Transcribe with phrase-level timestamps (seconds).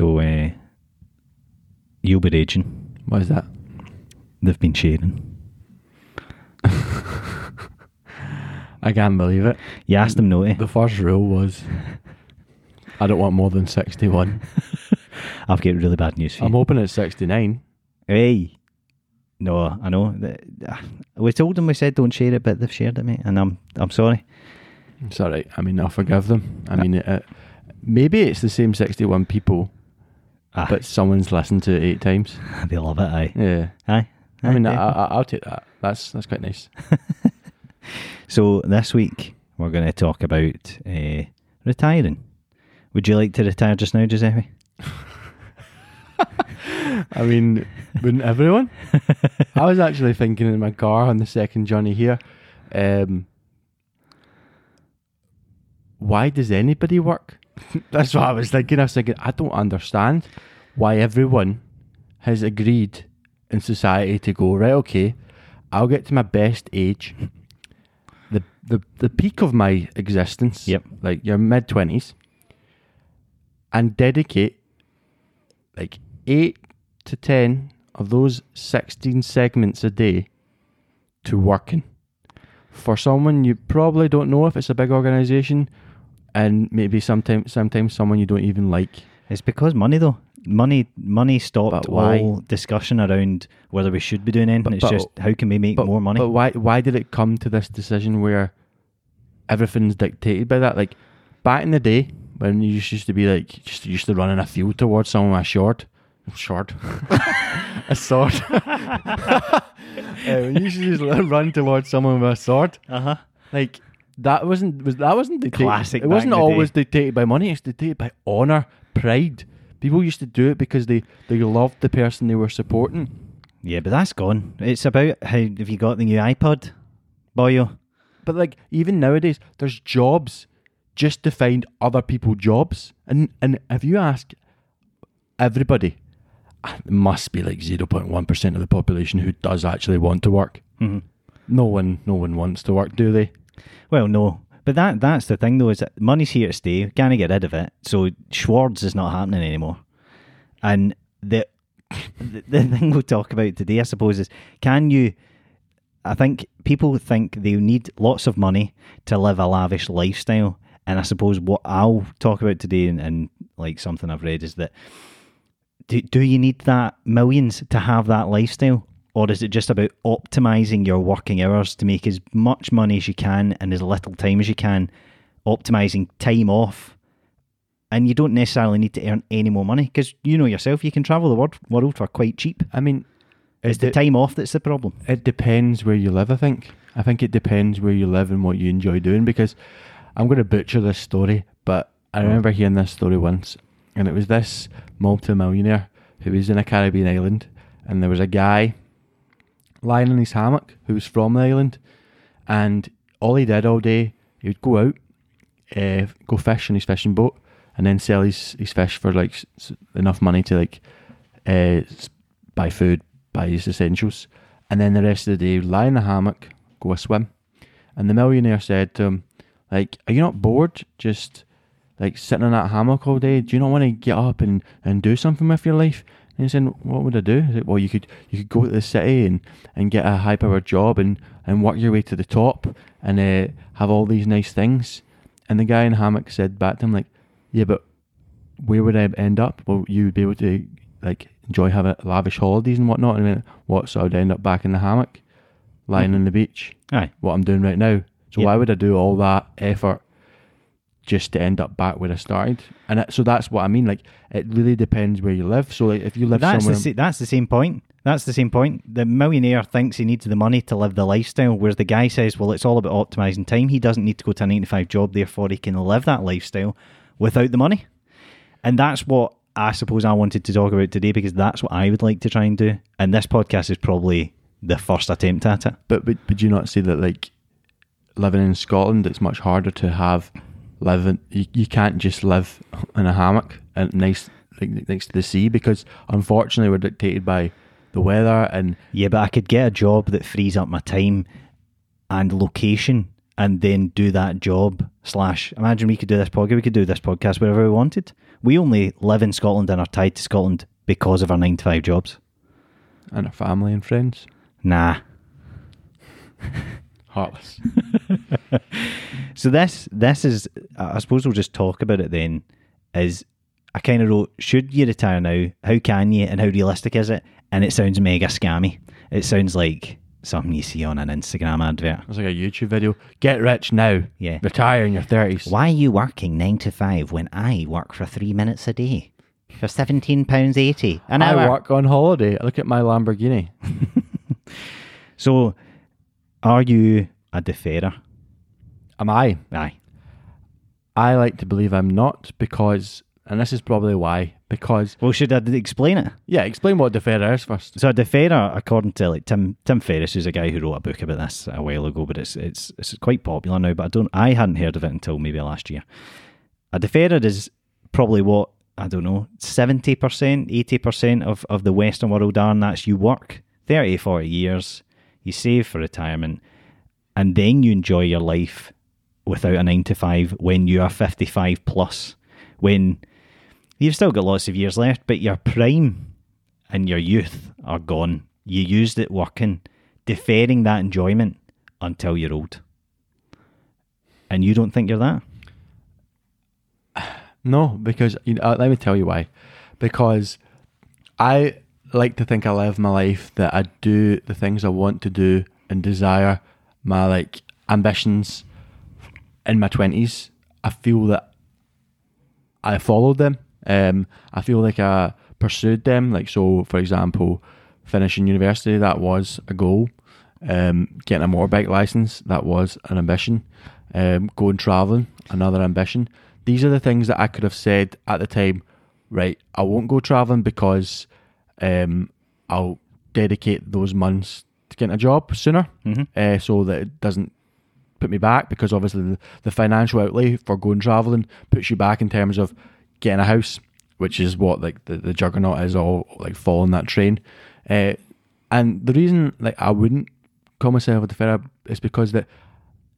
[0.00, 0.48] So uh,
[2.00, 2.64] you'll be raging.
[3.04, 3.44] What is that?
[4.42, 5.36] They've been sharing.
[8.82, 9.58] I can't believe it.
[9.84, 10.54] You asked them no to.
[10.54, 11.62] The first rule was
[12.98, 14.40] I don't want more than 61.
[15.50, 17.60] I've got really bad news for I'm hoping it's 69.
[18.08, 18.56] Hey.
[19.38, 20.14] No, I know.
[21.16, 23.20] We told them we said don't share it, but they've shared it, mate.
[23.26, 24.24] And I'm I'm sorry.
[25.04, 25.46] It's all right.
[25.58, 26.64] I mean, I'll forgive them.
[26.70, 27.20] I mean, uh,
[27.82, 29.70] maybe it's the same 61 people,
[30.54, 32.36] Ah, but someone's listened to it eight times.
[32.66, 33.32] they love it, aye.
[33.36, 33.68] Yeah.
[33.86, 34.08] Aye.
[34.42, 35.64] I mean, I, Aye, I, I'll take that.
[35.80, 36.68] That's that's quite nice.
[38.28, 41.22] So this week we're going to talk about uh,
[41.64, 42.22] retiring.
[42.94, 44.48] Would you like to retire just now, Giuseppe?
[47.12, 47.66] I mean,
[48.02, 48.70] wouldn't everyone?
[49.56, 52.20] I was actually thinking in my car on the second journey here,
[52.72, 53.26] um,
[55.98, 57.39] why does anybody work?
[57.90, 58.78] That's what I was thinking.
[58.78, 60.26] I was thinking, I don't understand
[60.74, 61.60] why everyone
[62.20, 63.04] has agreed
[63.50, 65.14] in society to go, right, okay,
[65.72, 67.14] I'll get to my best age,
[68.30, 70.84] the, the, the peak of my existence, Yep.
[71.02, 72.14] like your mid 20s,
[73.72, 74.60] and dedicate
[75.76, 76.58] like eight
[77.04, 80.26] to 10 of those 16 segments a day
[81.24, 81.82] to working.
[82.70, 85.68] For someone you probably don't know if it's a big organization
[86.34, 88.90] and maybe sometimes sometimes someone you don't even like.
[89.28, 90.16] It's because money, though.
[90.46, 94.62] Money, money stopped all discussion around whether we should be doing anything.
[94.64, 96.18] But- it's but- just how can we make But, more money?
[96.18, 98.52] but why why did it come to this decision where
[99.48, 100.76] everything's dictated by that?
[100.76, 100.96] Like
[101.42, 102.08] back in the day
[102.38, 105.32] when you used to be like just used to run in a field towards someone
[105.32, 105.84] with a short
[106.34, 106.72] short
[107.88, 108.32] a sword.
[108.50, 109.60] uh,
[110.26, 112.78] you used to just run towards someone with a sword.
[112.88, 113.16] uh huh.
[113.52, 113.80] Like
[114.22, 115.66] that wasn't was that wasn't dictated.
[115.66, 116.82] Classic It wasn't always day.
[116.82, 117.50] dictated by money.
[117.50, 119.44] It's dictated by honor, pride.
[119.80, 123.08] People used to do it because they they loved the person they were supporting.
[123.62, 124.54] Yeah, but that's gone.
[124.58, 126.72] It's about how have you got the new iPod,
[127.36, 127.78] boyo?
[128.24, 130.46] But like even nowadays, there's jobs
[130.94, 132.92] just to find other people jobs.
[133.06, 134.32] And and if you ask
[135.38, 135.96] everybody,
[136.64, 139.98] ah, it must be like zero point one percent of the population who does actually
[139.98, 140.60] want to work.
[140.78, 140.98] hmm
[141.48, 143.30] No one, no one wants to work, do they?
[143.90, 146.90] Well, no, but that that's the thing though is that money's here to stay.
[146.94, 147.72] Can't get rid of it.
[147.82, 149.78] So Schwartz is not happening anymore.
[150.62, 151.46] And the
[152.20, 154.28] the, the thing we'll talk about today, I suppose, is
[154.60, 155.12] can you?
[156.04, 158.74] I think people think they need lots of money
[159.04, 163.28] to live a lavish lifestyle, and I suppose what I'll talk about today, and, and
[163.58, 164.72] like something I've read, is that
[165.88, 168.86] do, do you need that millions to have that lifestyle?
[169.14, 173.08] Or is it just about optimizing your working hours to make as much money as
[173.08, 174.90] you can and as little time as you can,
[175.46, 176.96] optimizing time off?
[177.90, 180.92] And you don't necessarily need to earn any more money because you know yourself, you
[180.92, 182.62] can travel the world, world for quite cheap.
[182.72, 183.04] I mean,
[183.64, 184.92] It's it, the time off that's the problem.
[185.08, 186.30] it depends where you live.
[186.30, 186.70] I think.
[186.94, 189.24] I think it depends where you live and what you enjoy doing.
[189.24, 189.56] Because
[190.16, 192.24] I'm going to butcher this story, but I mm.
[192.24, 193.56] remember hearing this story once,
[193.96, 194.68] and it was this
[195.00, 195.88] multi-millionaire
[196.20, 197.46] who was in a Caribbean island,
[197.86, 198.74] and there was a guy
[199.82, 201.78] lying in his hammock who was from the island,
[202.48, 204.94] and all he did all day, he would go out,
[205.76, 207.36] uh, go fish in his fishing boat,
[207.76, 209.44] and then sell his, his fish for like
[209.94, 210.80] enough money to like
[211.46, 211.80] uh,
[212.54, 213.02] buy food,
[213.32, 214.26] buy his essentials,
[214.68, 216.48] and then the rest of the day lie in the hammock,
[216.80, 217.30] go a swim,
[217.96, 219.24] and the millionaire said to him,
[219.70, 221.44] like, "Are you not bored just
[221.98, 223.40] like sitting in that hammock all day?
[223.40, 226.04] Do you not want to get up and, and do something with your life?"
[226.40, 228.64] And he said, "What would I do?" He said, "Well, you could you could go
[228.64, 229.40] to the city and,
[229.76, 232.66] and get a high powered job and, and work your way to the top
[233.02, 235.02] and uh, have all these nice things."
[235.50, 237.04] And the guy in the hammock said back to him, like,
[237.52, 237.84] "Yeah, but
[238.64, 239.60] where would I end up?
[239.66, 240.66] Well, you would be able to
[241.02, 243.16] like enjoy having lavish holidays and whatnot.
[243.16, 243.88] And I went, what?
[243.90, 245.20] So I'd end up back in the hammock,
[245.88, 246.14] lying Mhm.
[246.14, 246.74] on the beach.
[246.92, 247.10] Aye.
[247.20, 248.02] What I'm doing right now.
[248.30, 248.46] So Yep.
[248.46, 250.00] why would I do all that effort
[251.02, 252.62] just to end up back where I started?
[252.88, 253.86] And it, so that's what I mean.
[253.86, 255.72] Like it really depends where you live.
[255.72, 257.82] So like if you live That's the, somewhere, sa- that's the same point.
[258.02, 258.82] That's the same point.
[258.92, 262.38] The millionaire thinks he needs the money to live the lifestyle, whereas the guy says,
[262.38, 263.68] well, it's all about optimizing time.
[263.68, 266.06] He doesn't need to go to a 9 to 5 job, therefore he can live
[266.06, 266.76] that lifestyle
[267.18, 267.86] without the money.
[268.64, 271.90] And that's what I suppose I wanted to talk about today because that's what I
[271.90, 272.78] would like to try and do.
[272.98, 274.32] And this podcast is probably
[274.62, 275.74] the first attempt at it.
[275.88, 277.30] but would, would you not say that like
[278.16, 280.30] living in Scotland, it's much harder to have
[280.80, 282.62] live in, you, you can't just live
[282.96, 284.28] in a hammock and nice
[284.60, 287.52] like, next to the sea because unfortunately we're dictated by
[287.92, 291.26] the weather and Yeah, but I could get a job that frees up my time
[292.08, 294.88] and location and then do that job.
[295.02, 296.56] Slash, imagine we could do this podcast.
[296.56, 298.12] We could do this podcast wherever we wanted.
[298.42, 301.64] We only live in Scotland and are tied to Scotland because of our nine to
[301.64, 302.18] five jobs.
[303.12, 304.26] And our family and friends.
[304.62, 304.98] Nah.
[307.08, 307.60] Heartless.
[309.34, 310.48] So this this is
[310.84, 312.42] I suppose we'll just talk about it then.
[312.94, 313.24] Is
[313.74, 315.46] I kind of wrote, should you retire now?
[315.62, 316.26] How can you?
[316.26, 317.22] And how realistic is it?
[317.52, 318.78] And it sounds mega scammy.
[319.10, 322.00] It sounds like something you see on an Instagram advert.
[322.08, 322.96] It's like a YouTube video.
[323.20, 324.02] Get rich now.
[324.18, 324.38] Yeah.
[324.42, 325.46] Retire in your thirties.
[325.46, 329.12] Why are you working nine to five when I work for three minutes a day
[329.58, 331.50] for seventeen pounds eighty an I hour?
[331.50, 332.36] work on holiday.
[332.42, 333.48] Look at my Lamborghini.
[335.16, 335.54] So,
[336.42, 337.92] are you a deferrer?
[338.98, 339.36] Am I?
[339.52, 339.74] Aye.
[341.00, 345.32] I like to believe I'm not because, and this is probably why, because, Well, should
[345.32, 346.12] I explain it?
[346.26, 347.80] yeah, explain what deferrer is first.
[347.80, 350.80] So a deferrer, according to like Tim Tim Ferriss, who's a guy who wrote a
[350.80, 353.72] book about this a while ago, but it's it's it's quite popular now.
[353.74, 355.84] But I don't I hadn't heard of it until maybe last year.
[356.72, 357.50] A deferrer is
[357.92, 362.50] probably what I don't know seventy percent, eighty percent of of the Western world are,
[362.50, 364.82] and that's you work 30, 40 years,
[365.22, 366.40] you save for retirement,
[367.14, 368.72] and then you enjoy your life
[369.24, 372.16] without a nine to five when you are fifty five plus,
[372.58, 372.98] when
[373.78, 376.14] you've still got lots of years left, but your prime
[376.70, 378.24] and your youth are gone.
[378.44, 379.60] You used it working,
[380.06, 381.36] deferring that enjoyment
[381.80, 382.60] until you're old.
[384.28, 385.22] And you don't think you're that?
[387.42, 389.26] No, because you know, uh, let me tell you why.
[389.78, 390.36] Because
[391.18, 391.54] I
[391.94, 395.10] like to think I live my life that I do the things I want to
[395.10, 396.40] do and desire
[396.84, 398.44] my like ambitions
[399.50, 400.30] in my twenties.
[400.64, 401.32] I feel that
[402.62, 403.38] I followed them.
[403.66, 406.12] Um, I feel like I pursued them.
[406.12, 407.42] Like so, for example,
[407.84, 409.88] finishing university that was a goal.
[410.48, 413.44] Um, getting a motorbike license that was an ambition.
[413.94, 416.08] Um, going traveling another ambition.
[416.44, 418.62] These are the things that I could have said at the time.
[419.10, 421.08] Right, I won't go traveling because
[421.60, 422.10] um,
[422.48, 422.78] I'll
[423.12, 426.06] dedicate those months to getting a job sooner, Mhm.
[426.16, 427.32] uh, so that it doesn't
[428.00, 428.48] put me back.
[428.48, 432.54] Because obviously, the, the financial outlay for going traveling puts you back in terms of
[433.00, 433.60] getting a house,
[433.98, 437.20] which is what like the, the juggernaut is all like following that train.
[437.68, 437.94] Uh,
[438.50, 440.08] and the reason like I wouldn't
[440.58, 442.26] call myself a deferrer is because that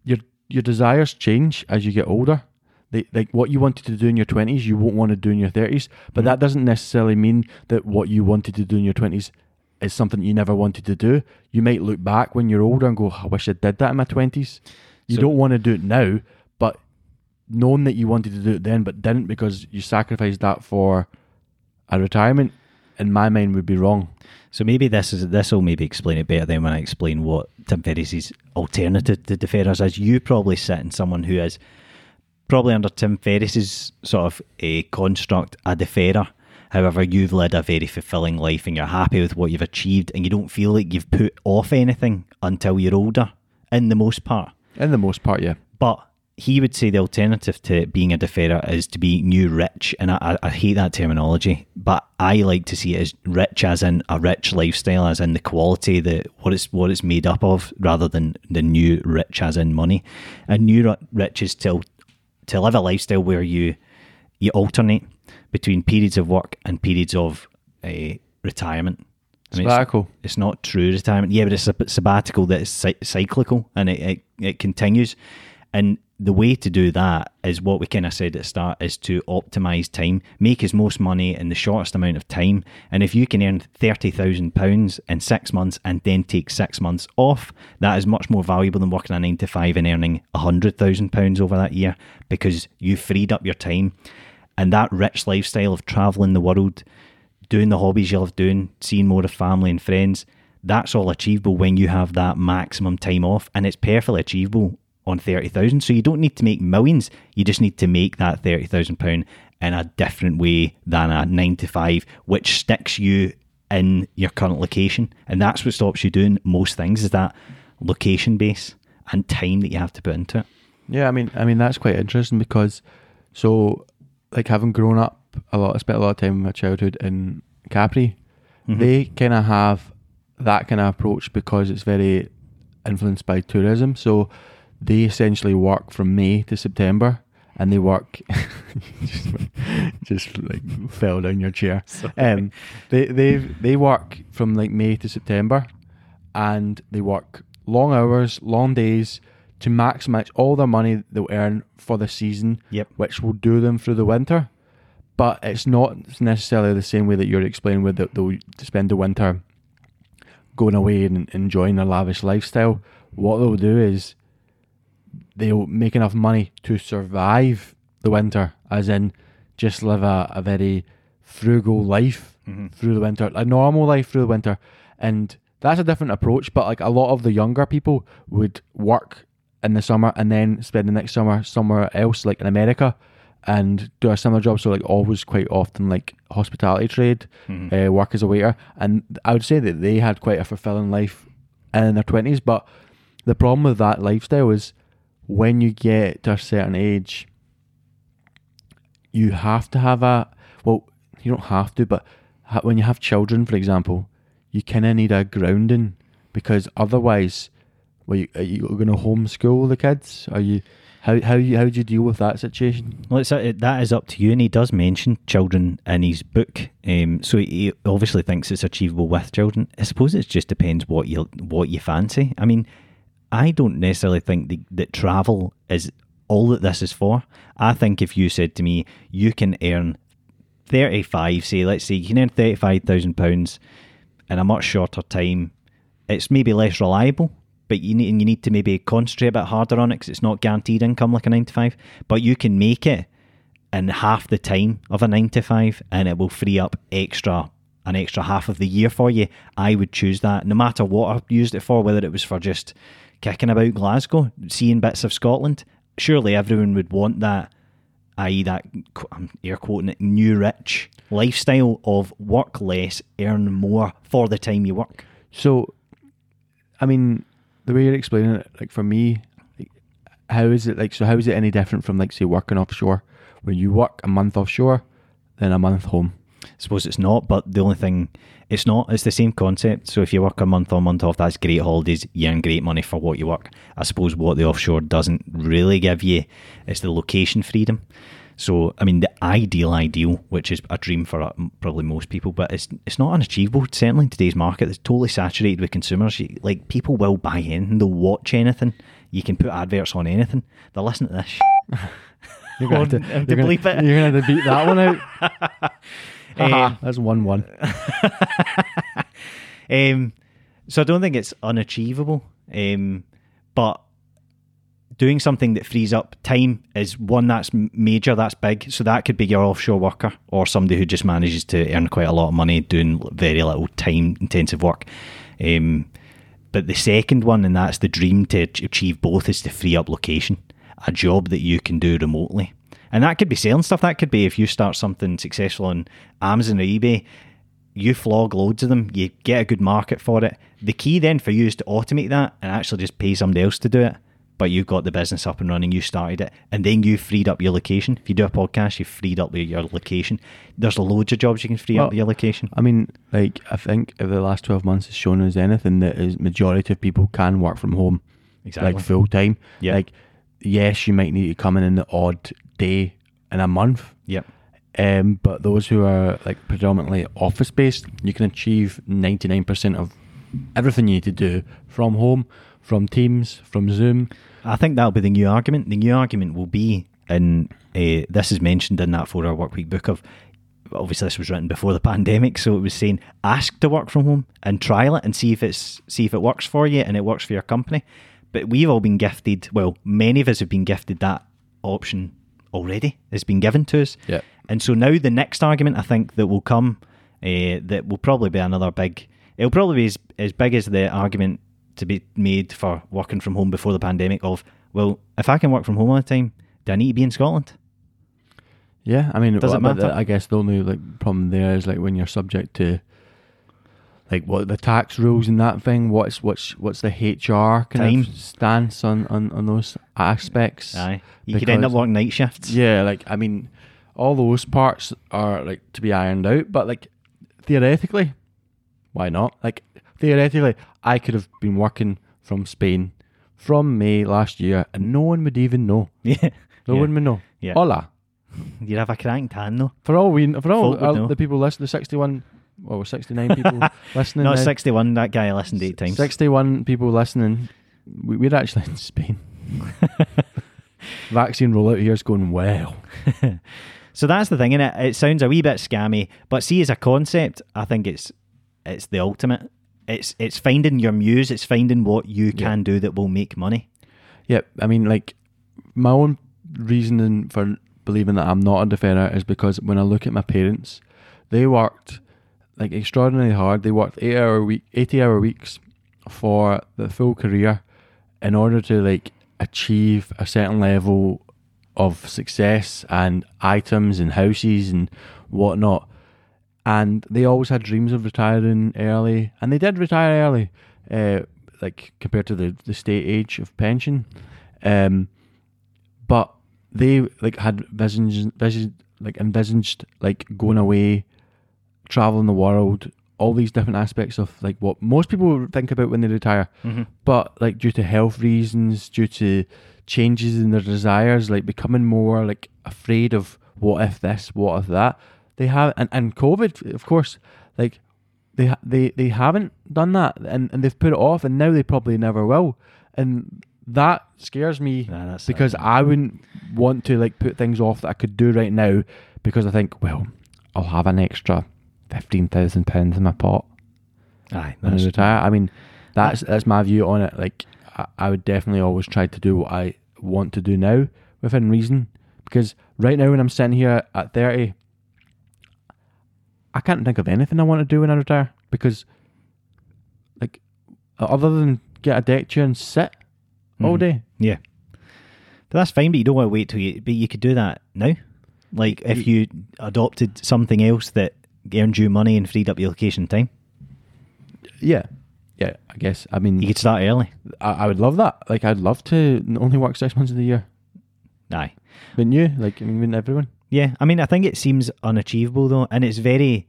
[0.04, 0.18] your
[0.48, 2.42] your desires change as you get older.
[2.90, 5.30] They, like what you wanted to do in your twenties, you won't want to do
[5.30, 5.88] in your thirties.
[6.12, 9.32] But that doesn't necessarily mean that what you wanted to do in your twenties
[9.80, 11.22] is something you never wanted to do.
[11.50, 13.96] You might look back when you're older and go, "I wish I did that in
[13.96, 14.60] my 20s.
[15.08, 16.20] You So- don't want to do it now,
[16.58, 16.78] but
[17.50, 21.06] knowing that you wanted to do it then but didn't because you sacrificed that for
[21.88, 22.52] a retirement,
[22.98, 24.08] in my mind, would be wrong.
[24.50, 27.48] So maybe this is this will maybe explain it better than when I explain what
[27.66, 29.98] Tim Ferriss's alternative to deferrers is.
[29.98, 31.58] You probably sit in someone who is
[32.48, 36.28] probably under Tim Ferriss's sort of a construct a deferrer.
[36.70, 40.24] However, you've led a very fulfilling life and you're happy with what you've achieved and
[40.24, 43.32] you don't feel like you've put off anything until you're older,
[43.70, 44.52] in the most part.
[44.76, 45.54] In the most part, yeah.
[45.78, 49.94] But he would say the alternative to being a deferrer is to be new rich,
[50.00, 51.66] and I, I, hate that terminology.
[51.76, 55.34] But I like to see it as rich, as in a rich lifestyle, as in
[55.34, 59.42] the quality, the what it's what it's made up of, rather than the new rich,
[59.42, 60.02] as in money.
[60.48, 61.82] And new ri- rich is to
[62.46, 63.76] to live a lifestyle where you
[64.38, 65.04] you alternate
[65.52, 67.46] between periods of work and periods of
[67.84, 69.06] uh, retirement.
[69.52, 70.08] I mean, it's- Sabbatical.
[70.22, 71.32] it's not true retirement.
[71.32, 75.16] Yeah, but it's a sabbatical that is cy- cyclical and it, it, it continues.
[75.74, 78.80] And the way to do that is what we kind of said at the start
[78.80, 82.62] is to optimize time, make as most money in the shortest amount of time.
[82.92, 87.52] And if you can earn £30,000 in six months and then take six months off,
[87.80, 91.56] that is much more valuable than working a nine to five and earning £100,000 over
[91.56, 91.96] that year
[92.28, 93.92] because you freed up your time.
[94.56, 96.84] And that rich lifestyle of traveling the world,
[97.52, 100.24] doing the hobbies you love doing, seeing more of family and friends,
[100.64, 103.50] that's all achievable when you have that maximum time off.
[103.54, 105.82] And it's perfectly achievable on 30,000.
[105.82, 107.10] So you don't need to make millions.
[107.34, 109.26] You just need to make that £30,000
[109.60, 113.34] in a different way than a nine to five, which sticks you
[113.70, 115.12] in your current location.
[115.28, 117.36] And that's what stops you doing most things is that
[117.80, 118.76] location base
[119.10, 120.46] and time that you have to put into it.
[120.88, 122.80] Yeah, I mean, I mean that's quite interesting because,
[123.34, 123.84] so,
[124.30, 125.21] like having grown up
[125.52, 128.16] a lot, I spent a lot of time in my childhood in Capri.
[128.68, 129.92] They kind of have
[130.38, 132.28] that kind of approach because it's very
[132.86, 133.96] influenced by tourism.
[133.96, 134.28] So
[134.80, 137.20] they essentially work from May to September,
[137.56, 138.20] and they work
[139.04, 139.26] just,
[140.04, 141.84] just like fell down your chair.
[142.16, 142.50] Um,
[142.90, 145.66] they they they work from like May to September,
[146.34, 149.20] and they work long hours, long days
[149.60, 152.88] to maximize all their money they'll earn for the season, Yep.
[152.96, 154.48] which will do them through the winter.
[155.16, 158.96] But it's not necessarily the same way that you're explaining with they- they'll spend the
[158.96, 159.42] winter
[160.56, 162.80] going away and enjoying a lavish lifestyle.
[163.14, 164.14] What they'll do is
[165.36, 169.12] they'll make enough money to survive the winter, as in
[169.56, 170.84] just live a, a very
[171.22, 172.66] frugal life Mm-hmm.
[172.74, 174.58] through the winter, a normal life through the winter.
[174.98, 176.52] And that's a different approach.
[176.52, 179.28] But like a lot of the younger people would work
[179.62, 182.96] in the summer and then spend the next summer somewhere else, like in America,
[183.46, 184.60] and do a similar job.
[184.60, 187.88] So like always quite often like hospitality trade, Mhm.
[187.88, 188.56] uh, work as a waiter.
[188.76, 191.26] And I would say that they had quite a fulfilling life
[191.74, 192.40] in their twenties.
[192.40, 192.66] But
[193.24, 194.72] the problem with that lifestyle is
[195.26, 197.26] when you get to a certain age,
[199.12, 200.28] you have to have a
[200.64, 200.86] well,
[201.22, 202.04] you don't have to, but
[202.44, 204.08] ha- when you have children, for example,
[204.50, 205.94] you kind of need a grounding
[206.32, 207.50] because otherwise,
[208.06, 210.28] well, you, are you going to homeschool the kids?
[210.32, 210.62] Are you
[211.02, 213.04] how how you how do you deal with that situation?
[213.10, 216.22] Well, it's, uh, that is up to you, and he does mention children in his
[216.22, 216.68] book.
[216.86, 219.66] Um, so he, obviously thinks it's achievable with children.
[219.76, 222.34] I suppose it just depends what you what you fancy.
[222.38, 222.68] I mean,
[223.32, 225.90] I don't necessarily think that, that travel is
[226.28, 227.24] all that this is for.
[227.56, 229.98] I think if you said to me, you can earn
[230.66, 233.58] thirty five, say, let's say you can earn thirty five thousand pounds
[234.30, 235.50] in a much shorter time,
[236.08, 237.32] it's maybe less reliable.
[237.72, 240.10] But you need and you need to maybe concentrate a bit harder on it because
[240.10, 241.74] it's not guaranteed income like a nine to five.
[242.06, 243.06] But you can make it
[243.72, 247.50] in half the time of a nine to five, and it will free up extra
[247.86, 249.26] an extra half of the year for you.
[249.56, 252.38] I would choose that, no matter what I used it for, whether it was for
[252.38, 252.74] just
[253.22, 255.64] kicking about Glasgow, seeing bits of Scotland.
[255.96, 257.54] Surely everyone would want that,
[258.18, 258.66] i.e., that
[259.12, 264.66] I'm air quoting it, new rich lifestyle of work less, earn more for the time
[264.66, 265.06] you work.
[265.30, 265.72] So,
[266.78, 267.24] I mean,
[267.64, 269.22] the way you're explaining it, like for me,
[270.30, 270.94] how is it like?
[270.94, 273.04] So, how is it any different from like say working offshore,
[273.42, 274.82] where you work a month offshore,
[275.38, 276.14] then a month home?
[276.44, 278.08] I suppose it's not, but the only thing
[278.52, 279.88] it's not, it's the same concept.
[279.88, 282.62] So if you work a month on, month off, that's great holidays, you earn great
[282.62, 283.48] money for what you work.
[283.76, 286.24] I suppose what the offshore doesn't really give you
[286.66, 287.80] is the location freedom.
[288.42, 292.32] So I mean, the ideal ideal, which is a dream for uh, probably most people,
[292.32, 293.64] but it's it's not unachievable.
[293.72, 296.18] Certainly in today's market, it's totally saturated with consumers.
[296.18, 298.74] You, like people will buy anything, they'll watch anything.
[299.10, 300.42] You can put adverts on anything.
[300.72, 301.26] They'll listen to this.
[301.26, 301.40] sh-
[302.60, 303.84] You're Oh, to, to gonna, bleep it.
[303.84, 304.98] you're have to beat that one out.
[306.36, 307.44] Haha, That's one one.
[309.70, 310.12] Um,
[310.68, 312.22] so I don't think it's unachievable.
[312.52, 313.04] Um,
[313.54, 313.80] but
[314.98, 318.70] doing something that frees up time is one that's major, that's big.
[318.70, 322.08] So that could be your offshore worker or somebody who just manages to earn quite
[322.08, 324.84] a lot of money doing very little time intensive work.
[325.42, 325.86] Um,
[326.52, 329.88] but the second one, and that's the dream to achieve both, is to free up
[329.88, 330.36] location,
[330.86, 332.52] a job that you can do remotely.
[332.92, 333.80] And that could be selling stuff.
[333.80, 335.88] That could be if you start something successful on
[336.20, 337.06] Amazon or eBay,
[337.74, 340.36] you flog loads of them, you get a good market for it.
[340.60, 343.58] The key then for you is to automate that and actually just pay somebody else
[343.60, 343.96] to do it.
[344.42, 347.28] But you've got the business up and running, you started it, and then you freed
[347.28, 347.96] up your location.
[348.02, 350.18] If you do a podcast, you've freed up your location.
[350.58, 352.48] There's loads of jobs you can free up your location.
[352.54, 355.96] I mean, like I think if the last twelve months has shown us anything, that
[355.96, 358.00] is majority of people can work from home,
[358.44, 358.72] Exactly.
[358.72, 359.36] like full time.
[359.60, 359.74] Yeah.
[359.74, 359.92] Like,
[360.40, 362.96] yes, you might need to come in in the odd day
[363.30, 364.26] in a month, Yep.
[364.76, 369.92] Um, but those who are like predominantly office based, you can achieve 99% of
[370.56, 372.26] everything you need to do from home,
[372.62, 374.08] from Teams, from Zoom.
[374.44, 375.68] I think that'll be the new argument.
[375.68, 379.54] The new argument will be, and uh, this is mentioned in that four hour work
[379.54, 380.02] week book of,
[380.72, 384.04] obviously this was written before the pandemic, so it was saying ask to work from
[384.04, 386.96] home and trial it and see if it's see if it works for you and
[386.96, 387.84] it works for your company.
[388.32, 389.48] But we've all been gifted.
[389.52, 391.24] Well, many of us have been gifted that
[391.62, 392.14] option
[392.54, 392.98] already.
[393.10, 393.96] It's been given to us.
[394.06, 394.22] Yeah.
[394.48, 396.78] And so now the next argument I think that will come,
[397.22, 399.06] uh, that will probably be another big.
[399.36, 401.40] It'll probably be as, as big as the argument
[401.76, 404.22] to be made for working from home before the pandemic.
[404.24, 406.32] Of well, if I can work from home all the time,
[406.64, 407.52] do I need to be in Scotland?
[408.84, 409.94] Yeah, I mean, Does it but the- matter?
[409.94, 412.80] I guess the only like problem there is like when you're subject to
[414.10, 415.88] like what the tax rules and that thing.
[415.88, 418.00] What's what's what's the HR kind Time.
[418.00, 420.74] of stance on on on those aspects?
[420.74, 422.50] Aye, you could end up working night shifts.
[422.50, 423.48] Yeah, like I mean,
[423.94, 426.88] all those parts are like to be ironed out, but like
[427.42, 428.12] theoretically,
[428.92, 429.36] why not?
[429.42, 429.62] Like
[430.02, 432.90] theoretically, I could have been working from Spain
[433.36, 435.88] from May last year, and no one would even know.
[436.02, 436.28] yeah.
[436.66, 436.80] No Yeah.
[436.80, 437.20] one would know.
[437.40, 437.54] Yeah.
[437.54, 437.88] Hola.
[438.60, 439.72] You'd have a crank tan though.
[439.84, 442.22] For all we, for all uh, the people listening, the sixty-one,
[442.62, 443.60] well, sixty-nine people
[443.94, 444.24] listening.
[444.24, 444.42] Not now.
[444.42, 445.96] 61, that guy listened eight times.
[445.96, 447.48] Sixty-one people listening.
[448.04, 449.18] We, we're actually in Spain.
[451.10, 452.74] Vaccine rollout here is going well.
[453.92, 456.70] So that's the thing, and it it sounds a wee bit scammy, but see, as
[456.70, 458.10] a concept, I think it's
[458.64, 459.50] it's the ultimate.
[459.88, 461.30] It's it's finding your muse.
[461.30, 462.32] It's finding what you Yeah.
[462.48, 463.68] can do that will make money.
[464.28, 465.14] Yeah, I mean, like
[465.74, 466.18] my own
[466.58, 470.22] reasoning for believing that I'm not a defender is because when I look at my
[470.22, 470.80] parents,
[471.30, 472.00] they worked
[472.56, 473.62] like extraordinarily hard.
[473.62, 475.58] They worked eight hour week, eighty hour weeks
[476.08, 477.62] for the full career
[478.20, 481.20] in order to like achieve a certain level
[481.76, 484.88] of success and items and houses and
[485.30, 485.88] whatnot.
[486.64, 490.50] And they always had dreams of retiring early, and they did retire early,
[490.90, 491.20] uh,
[491.60, 494.06] like compared to the, the state age of pension.
[494.62, 495.08] Um,
[496.06, 496.32] but
[496.70, 501.04] they like had visions, vision, like envisaged like going away,
[501.88, 506.00] traveling the world, all these different aspects of like what most people think about when
[506.00, 506.48] they retire.
[506.64, 506.84] Mm-hmm.
[507.04, 509.44] But like due to health reasons, due to
[509.86, 514.66] changes in their desires, like becoming more like afraid of what if this, what if
[514.68, 514.98] that,
[515.36, 517.18] they have and, and COVID, of course,
[517.58, 517.80] like
[518.34, 521.62] they they they haven't done that and, and they've put it off and now they
[521.62, 522.56] probably never will.
[522.94, 526.20] And that scares me Nah, because I wouldn't
[526.54, 528.84] want to like put things off that I could do right now
[529.22, 530.06] because I think, well,
[530.54, 531.46] I'll have an extra
[531.90, 533.44] fifteen thousand pounds in my pot
[534.32, 535.18] aye, when I retire.
[535.18, 535.50] I mean,
[535.94, 537.18] that's that's my view on it.
[537.18, 537.46] Like,
[537.76, 540.88] I, I would definitely always try to do what I want to do now
[541.20, 541.88] within reason.
[542.24, 544.54] Because right now, when I'm sitting here at thirty,
[546.54, 548.32] I can't think of anything I want to do when I retire.
[548.50, 548.84] Because,
[550.20, 550.40] like,
[550.98, 552.94] other than get a deck chair and sit
[553.62, 553.80] all Mhm.
[553.80, 554.02] day.
[554.18, 554.36] yeah.
[555.48, 555.90] But that's fine.
[555.92, 556.80] But you don't want to wait till you.
[556.80, 557.94] But you could do that now.
[558.54, 559.26] Like if you
[559.60, 561.14] adopted something else that
[561.54, 563.28] earned you money and freed up your location time,
[564.60, 564.82] Yeah,
[565.38, 565.54] yeah.
[565.70, 566.06] I guess.
[566.12, 567.10] I mean, you could start early.
[567.40, 568.18] I, I would love that.
[568.28, 570.44] Like, I'd love to only work six months of the year.
[571.32, 571.52] Aye.
[571.96, 572.30] Wouldn't you?
[572.38, 573.28] Like, I mean, wouldn't everyone?
[573.52, 576.46] Yeah, I mean, I think it seems unachievable though, and it's very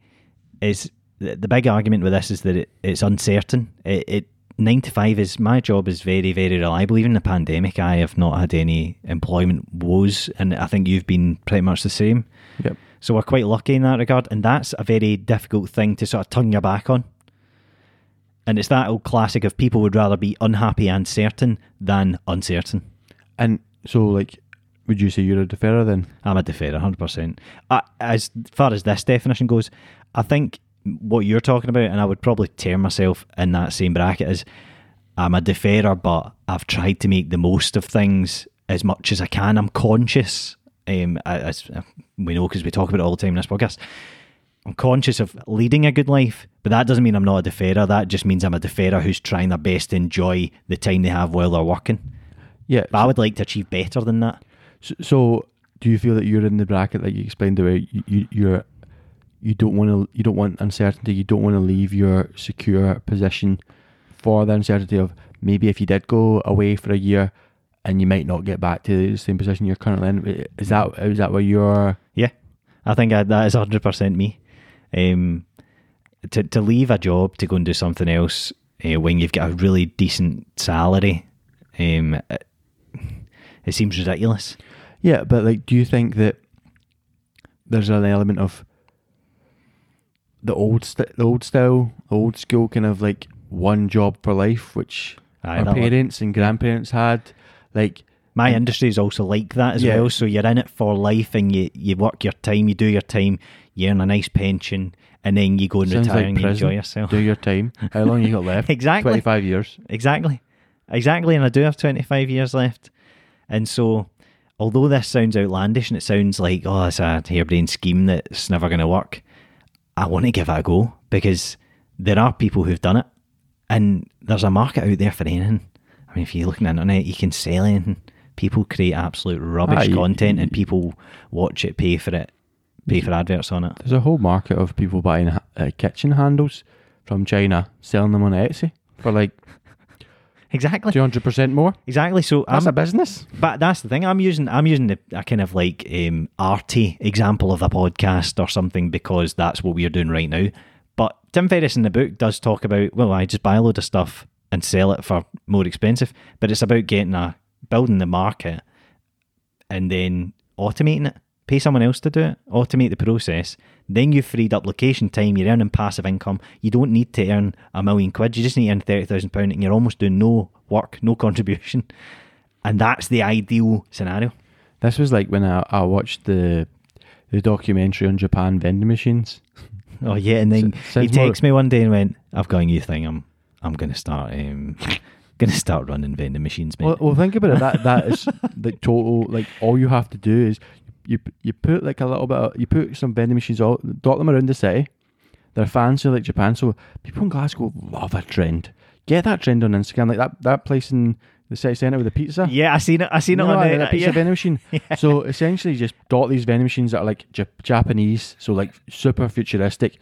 [0.61, 0.89] is
[1.19, 3.73] the, the big argument with this is that it, it's uncertain.
[3.83, 6.97] It, it nine to five is my job is very very reliable.
[6.97, 11.05] Even in the pandemic, I have not had any employment woes, and I think you've
[11.05, 12.23] been pretty much the same.
[12.63, 12.77] Yep.
[13.01, 16.25] So we're quite lucky in that regard, and that's a very difficult thing to sort
[16.25, 17.03] of turn your back on.
[18.47, 22.89] And it's that old classic of people would rather be unhappy and certain than uncertain.
[23.37, 24.39] And so, like,
[24.87, 26.07] would you say you're a deferrer then?
[26.23, 27.39] I'm a deferrer, hundred percent.
[27.99, 29.71] As far as this definition goes,
[30.15, 33.93] I think what you're talking about, and I would probably tear myself in that same
[33.93, 34.45] bracket, is
[35.17, 39.21] I'm a deferrer, but I've tried to make the most of things as much as
[39.21, 39.57] I can.
[39.57, 41.69] I'm conscious, um, as
[42.17, 43.77] we know because we talk about it all the time in this podcast.
[44.65, 47.87] I'm conscious of leading a good life, but that doesn't mean I'm not a deferrer.
[47.87, 51.09] That just means I'm a deferrer who's trying their best to enjoy the time they
[51.09, 51.99] have while they're working.
[52.67, 52.85] Yeah.
[52.89, 54.43] But I would like to achieve better than that.
[54.83, 55.45] So, so
[55.79, 58.27] do you feel that you're in the bracket that you explained the way you, you
[58.31, 58.65] you're
[59.41, 61.13] you don't want to you don't want uncertainty.
[61.13, 63.59] You don't want to leave your secure position
[64.17, 67.31] for the uncertainty of maybe if you did go away for a year
[67.85, 70.45] and you might not get back to the same position you're currently in.
[70.57, 71.97] Is that is that where you're?
[72.13, 72.29] Yeah,
[72.85, 74.39] I think I, that is hundred percent me.
[74.95, 75.45] Um,
[76.31, 78.53] to to leave a job to go and do something else
[78.85, 81.25] uh, when you've got a really decent salary,
[81.79, 82.47] um, it,
[83.65, 84.55] it seems ridiculous.
[85.03, 86.37] Yeah, but like, do you think that
[87.67, 88.65] there's an element of
[90.41, 94.75] the old st- the old style, old school kind of like one job for life,
[94.75, 95.81] which Aye, our that one.
[95.81, 97.21] parents and grandparents had,
[97.73, 98.03] like.
[98.35, 99.95] My And- industry is also like that as Yeah.
[99.97, 100.09] well.
[100.09, 103.01] So you're in it for life, and you you work your time, you do your
[103.01, 103.37] time,
[103.75, 106.47] you earn a nice pension, and then you go and Sounds retire like and you
[106.47, 107.11] enjoy yourself.
[107.11, 107.73] Do your time.
[107.91, 108.69] How long you got left?
[108.77, 109.11] Exactly.
[109.11, 109.77] Twenty five years.
[109.87, 110.41] Exactly.
[110.89, 111.35] Exactly.
[111.35, 112.89] And I do have 25 years left.
[113.47, 114.07] And so,
[114.59, 118.69] although this sounds outlandish and it sounds like, oh, it's a harebrained scheme that's never
[118.69, 119.21] going to work,
[119.97, 121.57] I want to give it a go because
[121.99, 123.05] there are people who've done it
[123.69, 125.67] and there's a market out there for anything.
[126.09, 128.01] I mean, if you look on the internet, you can sell anything.
[128.35, 130.93] People create absolute rubbish content and people
[131.31, 132.31] watch it, pay for it,
[132.87, 133.75] pay for adverts on it.
[133.77, 136.63] There's a whole market of people buying uh, kitchen handles
[137.05, 139.31] from China, selling them on Etsy for like
[140.53, 140.91] Exactly.
[140.91, 141.73] two hundred percent more.
[141.87, 142.21] Exactly.
[142.21, 143.25] So That's I'm, a business.
[143.39, 144.05] But that's the thing.
[144.05, 148.39] I'm using I'm using the, a kind of like um, arty example of a podcast
[148.41, 150.47] or something because that's what we're doing right now.
[150.95, 153.79] But Tim Ferriss in the book does talk about well, I just buy a load
[153.79, 156.13] of stuff and sell it for more expensive.
[156.39, 157.35] But it's about getting a
[157.69, 158.61] building the market
[159.69, 161.17] and then automating it.
[161.47, 162.37] Pay someone else to do it.
[162.49, 163.57] Automate the process.
[163.89, 165.37] Then you've freed up location time.
[165.37, 166.39] You're earning passive income.
[166.61, 168.37] You don't need to earn a million quid.
[168.37, 171.15] You just need to earn thirty thousand pound, and you're almost doing no work, no
[171.25, 171.83] contribution
[172.63, 174.31] and that's the ideal scenario.
[174.79, 176.67] This was like when I, I watched the
[177.31, 179.41] the documentary on Japan vending machines.
[180.05, 182.65] Oh yeah, and then S- he texted me one day and went, "I've got a
[182.65, 183.05] new thing.
[183.05, 183.23] I'm
[183.61, 184.75] I'm gonna start um
[185.37, 187.59] gonna start running vending machines, mate." Well, well, think about it.
[187.59, 188.27] That that is
[188.61, 189.23] like total.
[189.29, 190.59] Like all you have to do is
[191.05, 192.37] you you put like a little bit.
[192.37, 194.87] Of, you put some vending machines all dot them around the city.
[195.53, 198.73] They're fancy like Japan, so people in Glasgow love a trend.
[199.05, 201.17] Get that trend on Instagram, like that that place in
[201.49, 202.47] the city centre with the pizza.
[202.49, 203.09] yeah, I seen it.
[203.11, 204.11] I seen it on like the pizza yeah.
[204.11, 204.59] vending machine.
[204.97, 209.29] So essentially, just dot these vending machines that are like Jap- Japanese, so like super
[209.29, 209.99] futuristic,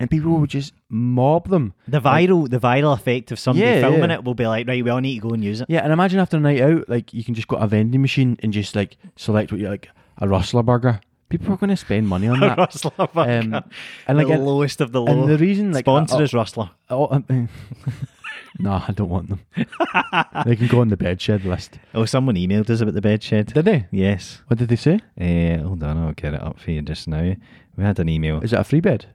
[0.00, 1.74] and people will just mob them.
[1.88, 4.16] The viral, the viral effect of somebody Yeah, filming yeah.
[4.16, 5.66] it will be like, right, we all need to go and use it.
[5.68, 8.00] Yeah, and imagine after a night out, like you can just go to a vending
[8.00, 11.00] machine and just like select what you like a rustler burger.
[11.28, 12.58] People are going to spend money on that.
[12.58, 15.22] Rustler, um, and like, the and, lowest of the low.
[15.22, 16.70] and the reason like Sponsor uh, is Rustler.
[16.90, 17.48] oh, um,
[18.58, 19.40] no, I don't want them.
[20.46, 21.78] they can go on the bedshed list.
[21.94, 23.52] Oh, someone emailed us about the bedshed.
[23.52, 23.86] Did they?
[23.90, 24.42] Yes.
[24.46, 25.00] What did they say?
[25.20, 27.34] Uh, hold on, I'll get it up for you just now.
[27.76, 28.40] We had an email.
[28.42, 29.06] Is it a free bed?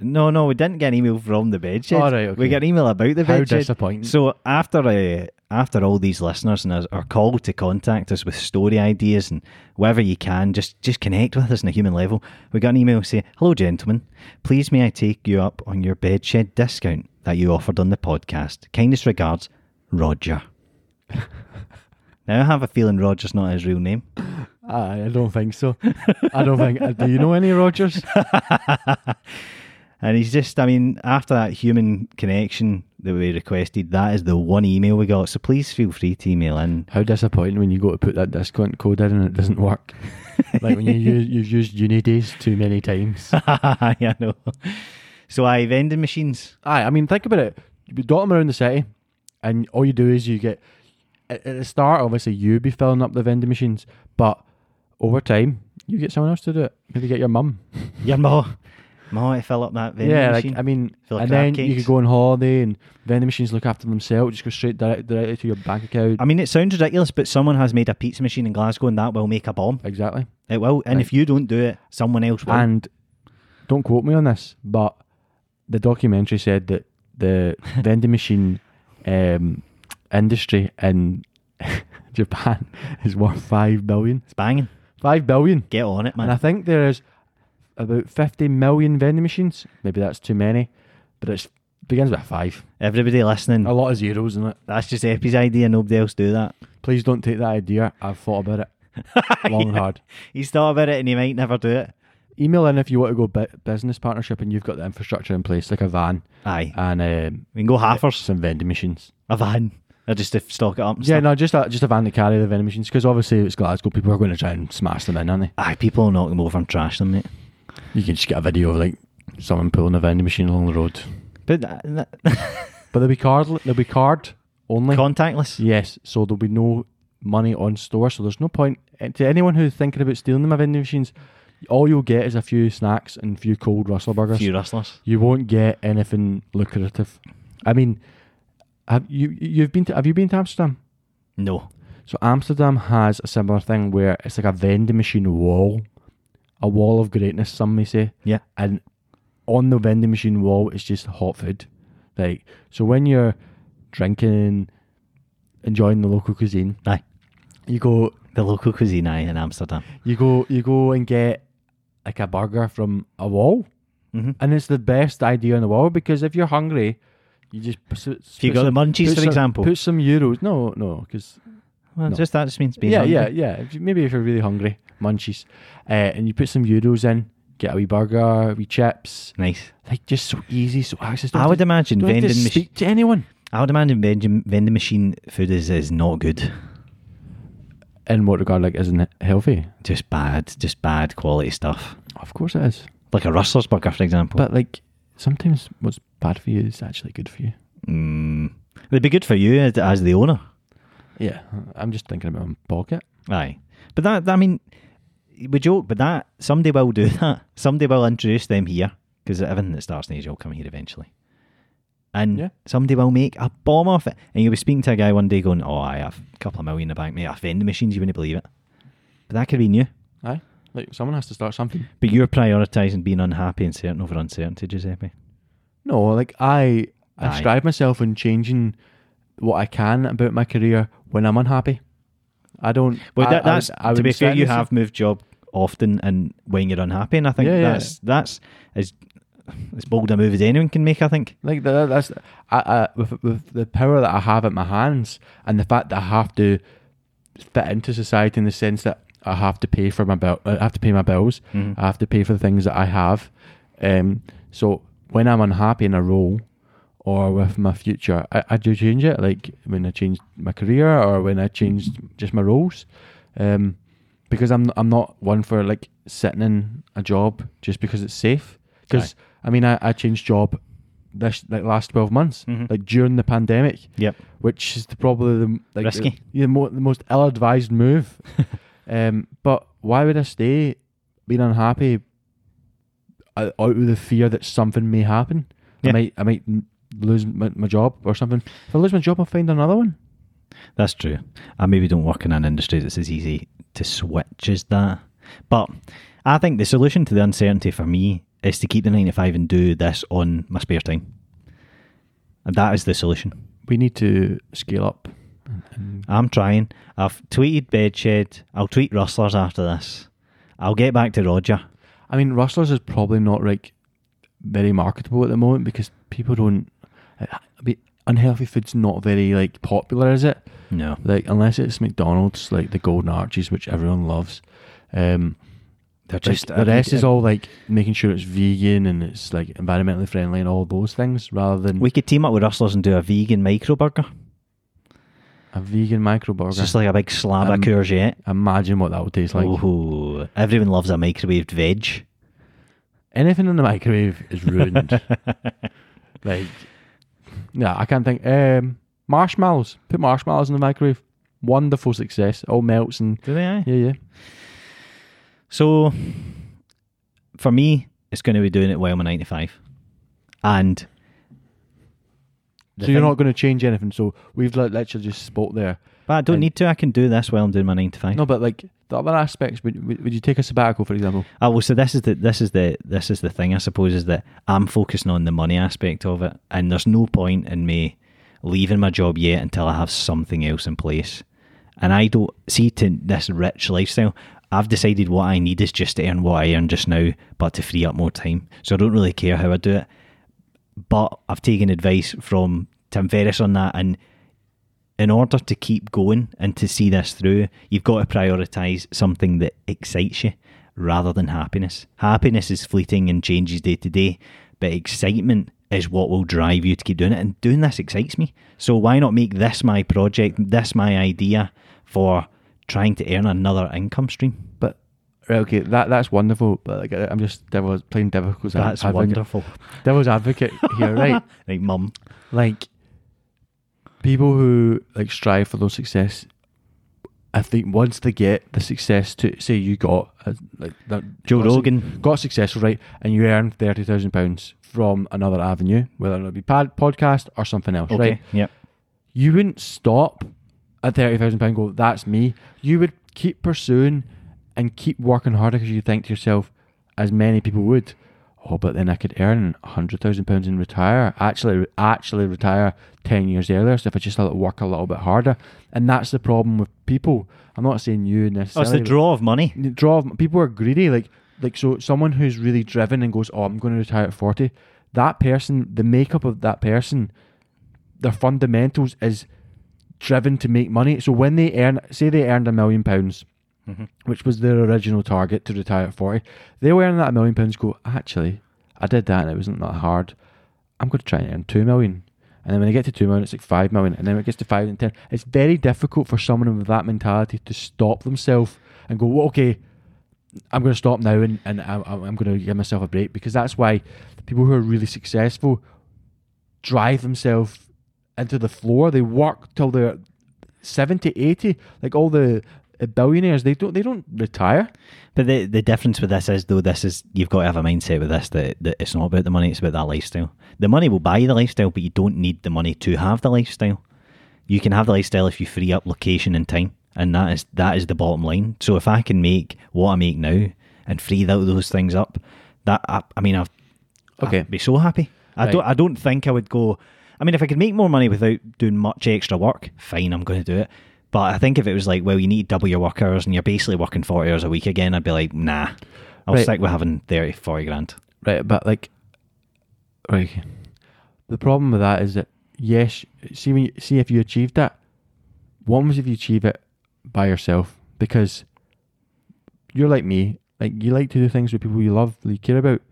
[0.00, 2.00] No, no, we didn't get an email from the bed shed.
[2.00, 2.38] All right, okay.
[2.40, 3.58] We got an email about the How bed shed.
[3.60, 4.04] disappointing.
[4.04, 8.34] So after uh, after all these listeners and our, our call to contact us with
[8.36, 9.40] story ideas and
[9.76, 12.22] whatever you can, just just connect with us on a human level.
[12.52, 14.02] We got an email saying, "Hello, gentlemen.
[14.42, 17.96] Please may I take you up on your bedshed discount that you offered on the
[17.96, 18.66] podcast?
[18.72, 19.48] Kindest regards,
[19.92, 20.42] Roger."
[22.26, 24.02] now I have a feeling Roger's not his real name.
[24.66, 25.76] I, I don't think so.
[26.32, 26.80] I don't think.
[26.80, 28.02] uh, Do you know any Rogers?
[30.04, 34.36] And he's just, I mean, after that human connection that we requested, that is the
[34.36, 35.30] one email we got.
[35.30, 36.84] So please feel free to email in.
[36.90, 39.94] How disappointing when you go to put that discount code in and it doesn't work.
[40.60, 43.30] like when you use, you've used Unidays too many times.
[43.32, 43.40] yeah,
[43.80, 44.34] I know.
[45.28, 46.58] So I vending machines.
[46.64, 47.58] Aye, I mean, think about it.
[47.86, 48.84] You dot them around the city,
[49.42, 50.60] and all you do is you get
[51.30, 52.02] at, at the start.
[52.02, 53.86] Obviously, you be filling up the vending machines,
[54.18, 54.38] but
[55.00, 56.74] over time, you get someone else to do it.
[56.94, 57.58] Maybe get your mum.
[58.04, 58.46] Your ma,
[59.14, 60.50] to fill up that vending yeah, machine.
[60.52, 63.86] like I mean, and then you could go on holiday, and vending machines look after
[63.86, 64.32] themselves.
[64.36, 66.20] Just go straight direct, directly to your bank account.
[66.20, 68.98] I mean, it sounds ridiculous, but someone has made a pizza machine in Glasgow, and
[68.98, 69.80] that will make a bomb.
[69.84, 70.26] exactly.
[70.48, 71.06] It will, and Right.
[71.06, 72.52] if you don't do it, someone else will.
[72.54, 72.86] And
[73.68, 74.94] don't quote me on this, but
[75.68, 76.84] the documentary said that
[77.16, 78.60] the vending machine
[79.06, 79.62] um,
[80.12, 81.24] industry in
[82.12, 82.66] Japan
[83.04, 84.22] is worth five billion.
[84.24, 84.68] it's banging.
[85.00, 85.64] Five billion.
[85.70, 86.24] Get on it, man.
[86.24, 87.02] And I think there is
[87.76, 89.66] about 50 million vending machines.
[89.82, 90.70] Maybe that's too many,
[91.20, 91.46] but it
[91.86, 92.64] begins with five.
[92.80, 94.56] Everybody listening, A lot of zeros in it.
[94.66, 95.68] that's just Epi's idea.
[95.68, 96.54] Nobody else do that.
[96.82, 97.92] Please don't take that idea.
[98.00, 98.68] I've thought about it
[99.50, 100.00] long and hard.
[100.32, 101.92] He's thought about it, and he might never do it.
[102.38, 105.34] Email in if you want to go bu- business partnership and you've got the infrastructure
[105.34, 108.14] in place, like a van Aye, and um, we can go half halfers.
[108.22, 109.12] some vending machines.
[109.30, 109.70] A van.
[110.08, 110.96] Or just to stock it up.
[110.96, 111.22] And Yeah, stuff.
[111.22, 113.88] no, just a, just a van to carry the vending machines because obviously it's Glasgow.
[113.90, 115.52] People are going to try and smash them in, aren't they?
[115.56, 117.26] Aye, people will knock them over and trash them, mate.
[117.94, 118.96] You can just get a video of like
[119.38, 121.00] someone pulling a vending machine along the road.
[121.46, 122.08] But that, that,
[122.92, 123.48] But they'll be card.
[123.64, 124.30] They'll be card
[124.68, 124.96] only.
[124.96, 125.58] contactless.
[125.58, 126.86] Yes, so there'll be no
[127.22, 130.56] money on store, so there's no point and to anyone who's thinking about stealing them
[130.56, 131.12] vending machines.
[131.70, 134.38] All you'll get is a few snacks and a few cold Rustler burgers.
[134.38, 135.00] few rustlers.
[135.04, 137.18] You won't get anything lucrative.
[137.64, 138.00] I mean,
[138.86, 140.76] have you you've been to have you been to Amsterdam?
[141.36, 141.70] No.
[142.06, 145.80] So Amsterdam has a similar thing where it's like a vending machine wall,
[146.62, 147.50] a wall of greatness.
[147.50, 148.38] Some may say, Yeah.
[148.56, 148.80] and
[149.46, 151.66] on the vending machine wall is just hot food.
[152.16, 153.34] Like so, when you're
[153.90, 154.68] drinking,
[155.62, 157.02] enjoying the local cuisine, Aye.
[157.66, 159.82] you go The local cuisine aye in Amsterdam.
[160.04, 161.44] you go you go and get
[162.06, 163.66] like a burger from a wall
[164.14, 164.30] Mm-hmm.
[164.38, 167.00] and it's the best idea in the world because if you're hungry
[167.50, 169.64] you just put, If you got the munchies, for some, example.
[169.64, 171.40] put some euros no no because
[171.96, 172.16] well, no.
[172.16, 173.14] just that just means being yeah hungry.
[173.14, 175.44] yeah yeah if you, maybe if you're really hungry munchies
[175.88, 177.28] uh, and you put some euros in
[177.58, 179.72] get a wee burger a wee chips Nice.
[179.90, 182.50] like just so easy so access I would imagine have to vending machine.
[182.50, 186.50] speak to anyone I would imagine vending, vending machine food is, is not good.
[188.08, 190.52] in what regard like isn't it healthy Just bad.
[190.58, 191.96] Just bad quality stuff.
[192.16, 194.36] of course it is Like a Rustler's burger, for example.
[194.38, 194.80] but like
[195.16, 197.52] sometimes what's bad for you is actually good for you
[197.86, 198.50] mm,
[198.90, 200.40] it'd be good for you as the owner.
[201.18, 201.40] Yeah
[201.74, 203.58] I'm just thinking about my pocket Aye.
[203.94, 204.60] But that, I mean,
[205.48, 207.40] we joke, but that, somebody will do that.
[207.56, 208.92] Somebody will introduce them here,
[209.24, 211.12] because everything that starts in Asia will come here eventually.
[212.12, 212.48] And Yeah.
[212.66, 214.14] somebody will make a bomb off it.
[214.34, 216.60] And you'll be speaking to a guy one day going, Oh, I have a couple
[216.60, 217.26] of million in the bank, mate.
[217.26, 218.44] I vending machines, you wouldn't believe it.
[219.28, 219.86] But that could be new.
[220.22, 220.40] Aye.
[220.74, 221.86] Like someone has to start something.
[222.00, 225.12] But you're prioritising being unhappy and certain over uncertainty, Giuseppe.
[225.86, 227.38] No, like I I Aye.
[227.38, 228.74] strive myself on changing
[229.38, 231.80] what I can about my career when I'm unhappy.
[232.60, 232.98] I don't.
[233.16, 234.34] Well, I- that, I that's would- I to be fair.
[234.34, 237.72] You have moved job often, and when you're unhappy, and I think Yeah, yeah.
[237.72, 238.40] that's that's
[238.74, 238.92] as
[239.76, 241.02] as bold a move as anyone can make.
[241.02, 241.36] I think.
[241.42, 242.10] Like that, that's
[242.50, 245.90] I, I, with with the power that I have at my hands, and the fact
[245.90, 246.58] that I have to
[247.38, 250.52] fit into society in the sense that I have to pay for my bill, I
[250.56, 251.74] have to pay my bills, Mhm.
[251.76, 253.30] I have to pay for the things that I have.
[253.82, 256.40] Um, so when I'm unhappy in a role
[257.04, 259.20] or with my future, I, I do change it.
[259.20, 262.86] Like when I changed my career or when I changed just my roles,
[263.38, 263.76] um,
[264.30, 268.58] because I'm I'm not one for like sitting in a job just because it's safe.
[268.82, 269.14] Because
[269.44, 270.58] I mean, I, I changed job
[271.12, 272.68] this like last twelve months, Mhm.
[272.70, 274.16] like during the pandemic, Yep.
[274.40, 276.10] which is the, probably the like Risky.
[276.10, 278.20] the, yeah, mo- the most ill-advised move.
[278.88, 280.76] um, but why would I stay
[281.28, 282.00] being unhappy
[283.36, 285.46] uh, out of the fear that something may happen?
[285.82, 285.90] Yeah.
[285.90, 286.42] I might I might
[287.00, 288.42] lose my, my job or something.
[288.68, 289.96] If I lose my job, I'll find another one.
[290.76, 291.18] That's true.
[291.58, 295.00] I maybe don't work in an industry that's as easy to switch as that.
[295.48, 295.68] But
[296.24, 299.12] I think the solution to the uncertainty for me is to keep the nine to
[299.12, 301.12] five and do this on my spare time.
[302.44, 303.32] And that is the solution.
[303.68, 305.08] We need to scale up.
[306.08, 306.70] I'm trying.
[306.96, 308.42] I've tweeted Bedshed.
[308.54, 310.08] I'll tweet Rustlers after this.
[310.58, 311.60] I'll get back to Roger.
[312.10, 313.72] I mean, Rustlers is probably not like
[314.42, 316.68] very marketable at the moment because people don't.
[317.20, 320.38] I mean, unhealthy food's not very like popular, is it?
[320.70, 320.96] No.
[321.04, 324.42] Like unless it's McDonald's, like the Golden Arches, which everyone loves.
[324.92, 325.36] Um,
[326.08, 329.48] They're like, just the rest is all like making sure it's vegan and it's like
[329.54, 332.82] environmentally friendly and all those things, rather than We could team up with Rustlers and
[332.84, 334.04] do a vegan micro burger.
[335.54, 336.50] a vegan micro burger.
[336.50, 338.14] It's just like a big slab Um, of courgette.
[338.26, 339.46] Imagine what that would taste like.
[339.46, 342.06] Ooh, everyone loves a microwaved veg.
[343.12, 345.00] Anything in the microwave is ruined.
[346.24, 346.46] like,
[347.52, 348.24] yeah, I can't think.
[348.26, 349.76] Um, marshmallows.
[349.88, 351.02] Put marshmallows in the microwave.
[351.42, 352.44] Wonderful success.
[352.48, 353.44] All melts and Do they?
[353.46, 353.64] aye?
[353.66, 353.92] yeah, yeah.
[355.48, 355.92] So,
[357.36, 359.52] for me, it's going to be doing it while I'm 95.
[360.42, 360.86] And.
[362.80, 363.92] so you're not going to change anything.
[363.92, 365.78] So we've literally just spoke there.
[366.06, 366.66] But I don't and- need to.
[366.66, 368.16] I can do this while I'm doing my 9 to 5.
[368.16, 369.62] No, but like the other aspects.
[369.64, 371.24] Would, would, you take a sabbatical, for example?
[371.40, 373.94] Oh, well, so this is the this is the this is the thing I suppose
[373.94, 377.66] is that I'm focusing on the money aspect of it, and there's no point in
[377.66, 377.96] me
[378.42, 381.22] leaving my job yet until I have something else in place.
[381.78, 384.14] And I don't see to this rich lifestyle.
[384.52, 387.54] I've decided what I need is just to earn what I earn just now, but
[387.54, 388.48] to free up more time.
[388.62, 389.86] So I don't really care how I do it.
[390.88, 393.98] But I've taken advice from Tim Ferriss on that, and
[394.98, 399.38] in order to keep going and to see this through, you've got to prioritize something
[399.38, 400.32] that excites you
[400.76, 401.86] rather than happiness.
[401.96, 404.18] Happiness is fleeting and changes day to day,
[404.60, 407.18] but excitement is what will drive you to keep doing it.
[407.18, 408.32] And doing this excites me.
[408.58, 411.50] So why not make this my project, this my idea
[411.84, 412.26] for
[412.68, 414.36] trying to earn another income stream?
[414.60, 414.78] But
[415.28, 416.60] right, okay, that that's wonderful.
[416.64, 419.44] But like, I'm just devil's playing devil's That's advocate, wonderful.
[419.82, 421.22] devil's advocate here, right?
[421.48, 421.92] Like, mum.
[422.30, 422.68] like
[424.04, 426.26] people who like strive for those success
[427.32, 430.04] i think once they get the success to say you got
[430.58, 431.98] like that Joe got su- Rogan.
[432.00, 436.76] got successful right and you earn 30,000 pounds from another avenue whether it be pad,
[436.76, 437.98] podcast or something else Okay.
[438.10, 438.50] right Yep.
[439.14, 440.24] you wouldn't stop
[440.82, 444.04] at 30,000 pound go that's me you would keep pursuing
[444.56, 446.52] and keep working harder because you think to yourself
[446.98, 447.94] as many people would
[448.44, 451.14] oh but then I could earn 100,000 pounds and retire.
[451.18, 455.36] Actually actually retire 10 years earlier so if I just work a little bit harder.
[455.72, 457.28] And that's the problem with people.
[457.56, 459.52] I'm not saying you Oh, it's necessarily the draw of money.
[459.56, 461.08] the draw of people are greedy like
[461.42, 464.52] like so someone who's really driven and goes oh i'm going to retire at 40
[464.92, 467.10] that person the makeup of that person
[467.98, 469.26] their fundamentals is
[469.98, 471.00] driven to make money.
[471.00, 473.24] So when they earn say they earned a million pounds
[473.68, 473.88] Mhm.
[474.04, 476.22] which was their original target to retire at 40
[476.60, 478.40] they'll earn that million pounds go actually
[478.78, 480.14] i did that and it wasn't that hard
[480.80, 482.02] i'm going to try and earn 2 million
[482.44, 484.20] and then when they get to 2 million it's like 5 million and then when
[484.22, 487.54] it gets to 5 and 10 it's very difficult for someone with that mentality to
[487.54, 489.58] stop themselves and go well, okay
[490.52, 493.12] I'm going to stop now and, and I, I'm going to give myself a break
[493.12, 493.82] because that's why
[494.26, 495.62] people who are really successful
[496.62, 497.60] drive themselves
[498.18, 498.90] into the floor.
[498.90, 499.98] They work till they're
[500.62, 501.56] 70, 80.
[501.82, 502.42] Like all the
[502.80, 504.68] billionaires, they don't they don't retire.
[505.14, 507.62] But the the difference with this is though this is you've got to have a
[507.62, 510.32] mindset with this that, that it's not about the money, it's about that lifestyle.
[510.58, 513.30] The money will buy the lifestyle, but you don't need the money to have the
[513.30, 513.82] lifestyle.
[514.46, 516.72] You can have the lifestyle if you free up location and time.
[516.96, 518.56] And that is that is the bottom line.
[518.60, 520.46] So if I can make what I make now
[520.86, 522.18] and free tho- those things up,
[522.66, 523.50] that I, I mean I've
[524.22, 524.40] Okay.
[524.40, 525.10] I'd be so happy.
[525.36, 525.52] I Right.
[525.52, 526.78] don't I don't think I would go
[527.20, 530.22] I mean if I could make more money without doing much extra work, fine, I'm
[530.24, 530.68] going to do it.
[531.14, 533.32] But I think if it was like, well, you need double your work hours and
[533.32, 535.68] you're basically working 40 hours a week again, I'd be like, nah,
[536.26, 536.42] I'll Right.
[536.42, 537.94] stick with having 30, 40 grand.
[538.26, 538.90] Right, but like,
[540.10, 540.28] right.
[541.28, 542.26] The problem with that is that
[542.58, 544.76] yes, see when you, see if you achieved that.
[545.66, 546.60] What was if you achieve it
[547.04, 547.76] by yourself?
[548.00, 548.44] Because
[549.72, 552.38] you're like me, like you like to do things with people you love, that you
[552.40, 552.82] care about.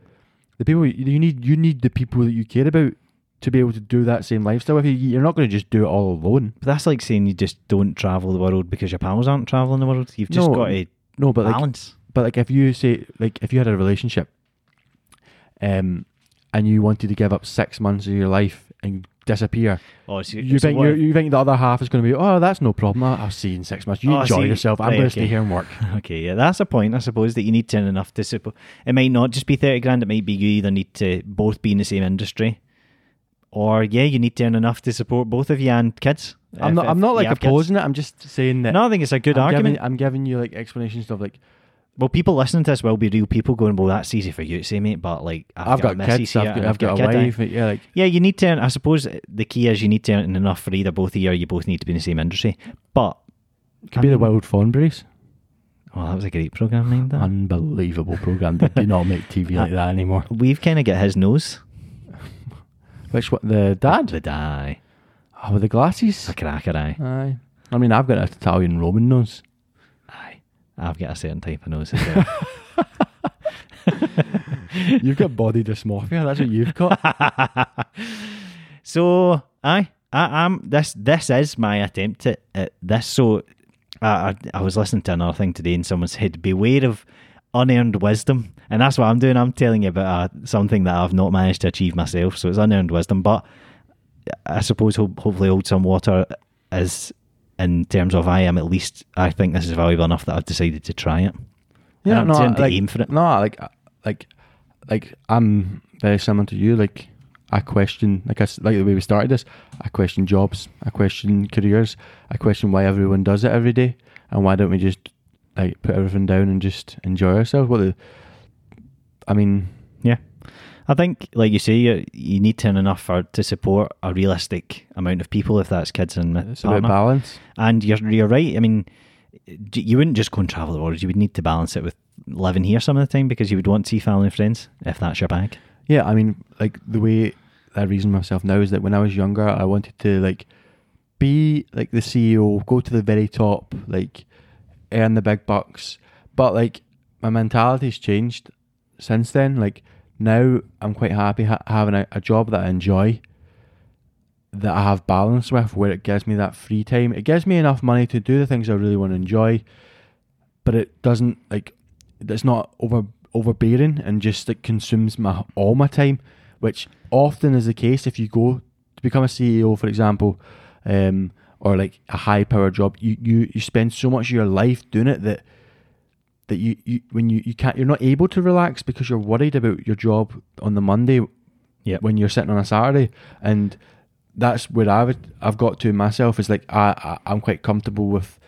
[0.59, 2.93] The people you you need, you need the people that you care about
[3.43, 4.93] to be able to do that same lifestyle with you.
[4.93, 6.55] You're not going to just do it all alone.
[6.61, 9.81] But that's like saying you just don't travel the world because your pals aren't traveling
[9.81, 10.13] the world.
[10.17, 10.87] You've just No, got to
[11.19, 11.95] No, but like balance.
[12.15, 14.29] But like if you say like if you had a relationship,
[15.61, 16.05] um,
[16.55, 20.39] and you wanted to give up six months of your life and disappear, oh, so,
[20.39, 23.05] you think you think the other half is going to be oh that's no problem
[23.05, 24.03] I'll, see you in six months.
[24.03, 24.81] You Oh, enjoy yourself.
[24.81, 25.67] I'm right, going to stay here and work.
[25.97, 28.57] Okay, yeah, that's a point, I suppose, that you need to earn enough to support.
[28.85, 31.63] It might not just be 30 grand, it might be you either need to both
[31.63, 32.61] be in the same industry,
[33.53, 36.35] or, yeah, you need to earn enough to support both of you and kids.
[36.61, 36.85] I'm If- not.
[36.87, 37.49] if I'm not like have kids.
[37.49, 37.81] opposing it.
[37.81, 38.73] I'm just saying that.
[38.73, 39.75] No, I think it's a good I'm argument.
[39.77, 41.39] Giving, I'm giving you like explanations of like
[41.99, 44.59] well, people listening to this will be real people going, well, that's easy for you
[44.59, 46.35] to say, mate, but, like, I've, I've, got, got, kids.
[46.35, 47.25] I've got, I've got, a kid, eh?
[47.25, 47.39] wife.
[47.39, 50.15] Yeah, like Yeah, you need to earn, I suppose the key is you need to
[50.15, 52.03] earn enough for either both of you or you both need to be in the
[52.03, 52.57] same industry.
[52.95, 53.19] But,
[53.91, 55.05] could be the Um, Wild Thornberrys.
[55.95, 57.21] Well, that was a great programme, mind that.
[57.21, 58.57] Unbelievable program.
[58.57, 60.25] They do not make TV like that anymore.
[60.31, 61.61] We've kind of got his nose.
[63.13, 63.41] Which one?
[63.45, 64.09] The dad?
[64.09, 64.81] The die.
[65.43, 66.29] Oh, with the glasses.
[66.29, 66.97] A cracker eye.
[67.01, 67.37] Aye.
[67.71, 69.43] I mean, I've got an Italian Roman nose.
[70.09, 70.41] Aye.
[70.79, 72.27] I've got a certain type of nose as well.
[75.03, 76.25] You've got body dysmorphia.
[76.25, 77.87] That's what you've got.
[78.83, 80.63] so, aye, I am.
[80.65, 83.07] This this is my attempt at, at this.
[83.07, 83.43] So,
[84.01, 87.05] I, I I was listening to another thing today, and someone said, "Beware of
[87.55, 89.37] unearned wisdom," and that's what I'm doing.
[89.37, 92.37] I'm telling you about uh, something that I've not managed to achieve myself.
[92.37, 93.45] So it's unearned wisdom, but
[94.47, 96.27] I suppose ho- hopefully hold some water
[96.71, 97.13] is
[97.59, 99.05] in terms of I am at least.
[99.17, 101.35] I think this is valuable enough that I've decided to try it.
[102.05, 103.11] And I'm trying to like, aim for it.
[103.11, 103.61] No, like,
[104.05, 104.27] like,
[104.91, 106.75] like, I'm very similar to you.
[106.75, 107.09] Like,
[107.53, 109.45] I question, like, I like the way we started this.
[109.81, 110.69] I question jobs.
[110.83, 111.97] I question careers.
[112.31, 113.97] I question why everyone does it every day,
[114.31, 114.99] and why don't we just
[115.57, 117.69] like put everything down and just enjoy ourselves?
[117.69, 117.95] What the,
[119.29, 119.69] I mean,
[120.03, 120.17] Yeah.
[120.89, 124.13] I think, like you say, you, you need to earn enough for to support a
[124.13, 127.39] realistic amount of people, if that's kids and it's about balance.
[127.57, 128.57] And you're you're right.
[128.57, 128.87] I mean,
[129.47, 131.01] you wouldn't just go and travel the world.
[131.01, 131.95] You would need to balance it with
[132.27, 134.69] living here some of the time because you would want to see family and friends
[134.85, 135.57] if that's your bag.
[135.87, 137.33] Yeah, I mean, like the way
[137.77, 140.47] I reason myself now is that when I was younger, I wanted to like
[141.19, 144.25] be like the CEO, go to the very top, like
[144.93, 145.99] earn the big bucks.
[146.35, 146.83] But like
[147.21, 148.51] my mentality's changed
[148.99, 149.57] since then.
[149.57, 149.83] Like
[150.19, 153.21] now, I'm quite happy ha- having a, a job that I enjoy,
[154.53, 157.13] that I have balance with, where it gives me that free time.
[157.13, 159.63] It gives me enough money to do the things I really want to enjoy,
[160.65, 161.75] but it doesn't like
[162.21, 166.21] it's not over overbearing and just like consumes my all my time,
[166.61, 168.61] which often is the case if you go
[168.97, 170.41] to become a CEO, for example,
[170.85, 172.97] um, or like a high power job.
[172.99, 175.43] You, you you spend so much of your life doing it that
[176.49, 179.55] that you, you when you, you can't you're not able to relax because you're worried
[179.55, 181.21] about your job on the Monday
[181.85, 182.03] Yep.
[182.03, 183.77] when you're sitting on a Saturday and
[184.37, 188.39] that's where I've I've got to myself is like I, I I'm quite comfortable with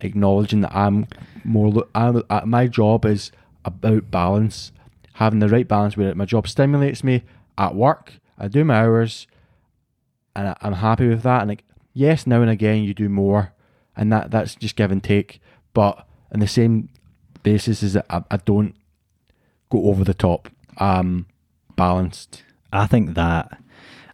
[0.00, 1.06] acknowledging that I'm
[1.44, 3.32] more I'm, uh, my job is
[3.64, 4.72] about balance
[5.14, 7.22] having the right balance where my job stimulates me
[7.56, 9.26] at work I do my hours
[10.36, 13.52] and I, I'm happy with that and like yes now and again you do more
[13.96, 15.40] and that that's just give and take
[15.74, 16.88] but on the same
[17.42, 18.74] basis is that I, I don't
[19.70, 20.48] go over the top
[20.78, 21.26] um
[21.76, 23.58] balanced I think that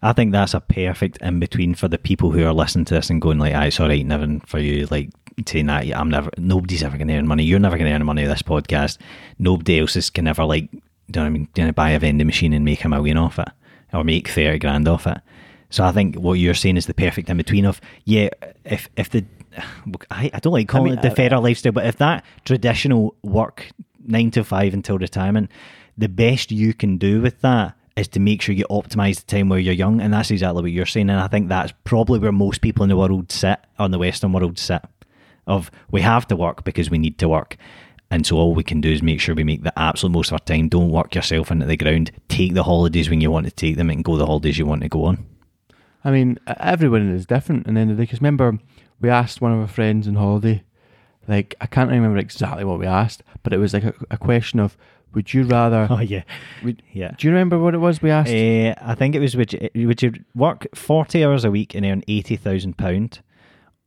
[0.03, 3.11] I think that's a perfect in between for the people who are listening to this
[3.11, 5.11] and going like, "I it's all right, never for you." Like
[5.47, 7.45] saying that, I'm never, nobody's ever going to earn money.
[7.45, 8.99] You're never going to earn money with this podcast.
[9.39, 10.81] Nobody else is can ever like, do you
[11.17, 11.49] know what I mean?
[11.55, 13.49] Gonna buy a vending machine and make a million off it,
[13.93, 15.19] or make thirty grand off it.
[15.71, 18.29] So I think what you're saying is the perfect in between of yeah,
[18.65, 19.25] if if the
[20.11, 23.15] I, I don't like calling mean, it the I- fairer lifestyle, but if that traditional
[23.23, 23.71] work
[24.05, 25.51] nine to five until retirement,
[25.99, 29.49] the best you can do with that is to make sure you optimize the time
[29.49, 31.09] where you're young, and that's exactly what you're saying.
[31.09, 34.33] And I think that's probably where most people in the world sit, on the Western
[34.33, 34.83] world sit,
[35.47, 37.57] of we have to work because we need to work.
[38.11, 40.35] And so all we can do is make sure we make the absolute most of
[40.35, 40.69] our time.
[40.69, 42.13] Don't work yourself into the ground.
[42.29, 44.83] Take the holidays when you want to take them and go the holidays you want
[44.83, 45.27] to go on.
[46.07, 47.67] I mean, everyone is different.
[47.67, 48.59] And then, because remember,
[49.01, 50.63] we asked one of our friends on holiday,
[51.27, 54.61] like, I can't remember exactly what we asked, but it was like a, a question
[54.61, 54.77] of,
[55.15, 56.23] would you rather, Oh yeah,
[56.63, 57.13] would, yeah.
[57.19, 58.31] do you remember what it was we asked?
[58.31, 61.87] Uh, I think it was would you, would you work forty hours a week and
[61.87, 63.21] earn eighty thousand pound,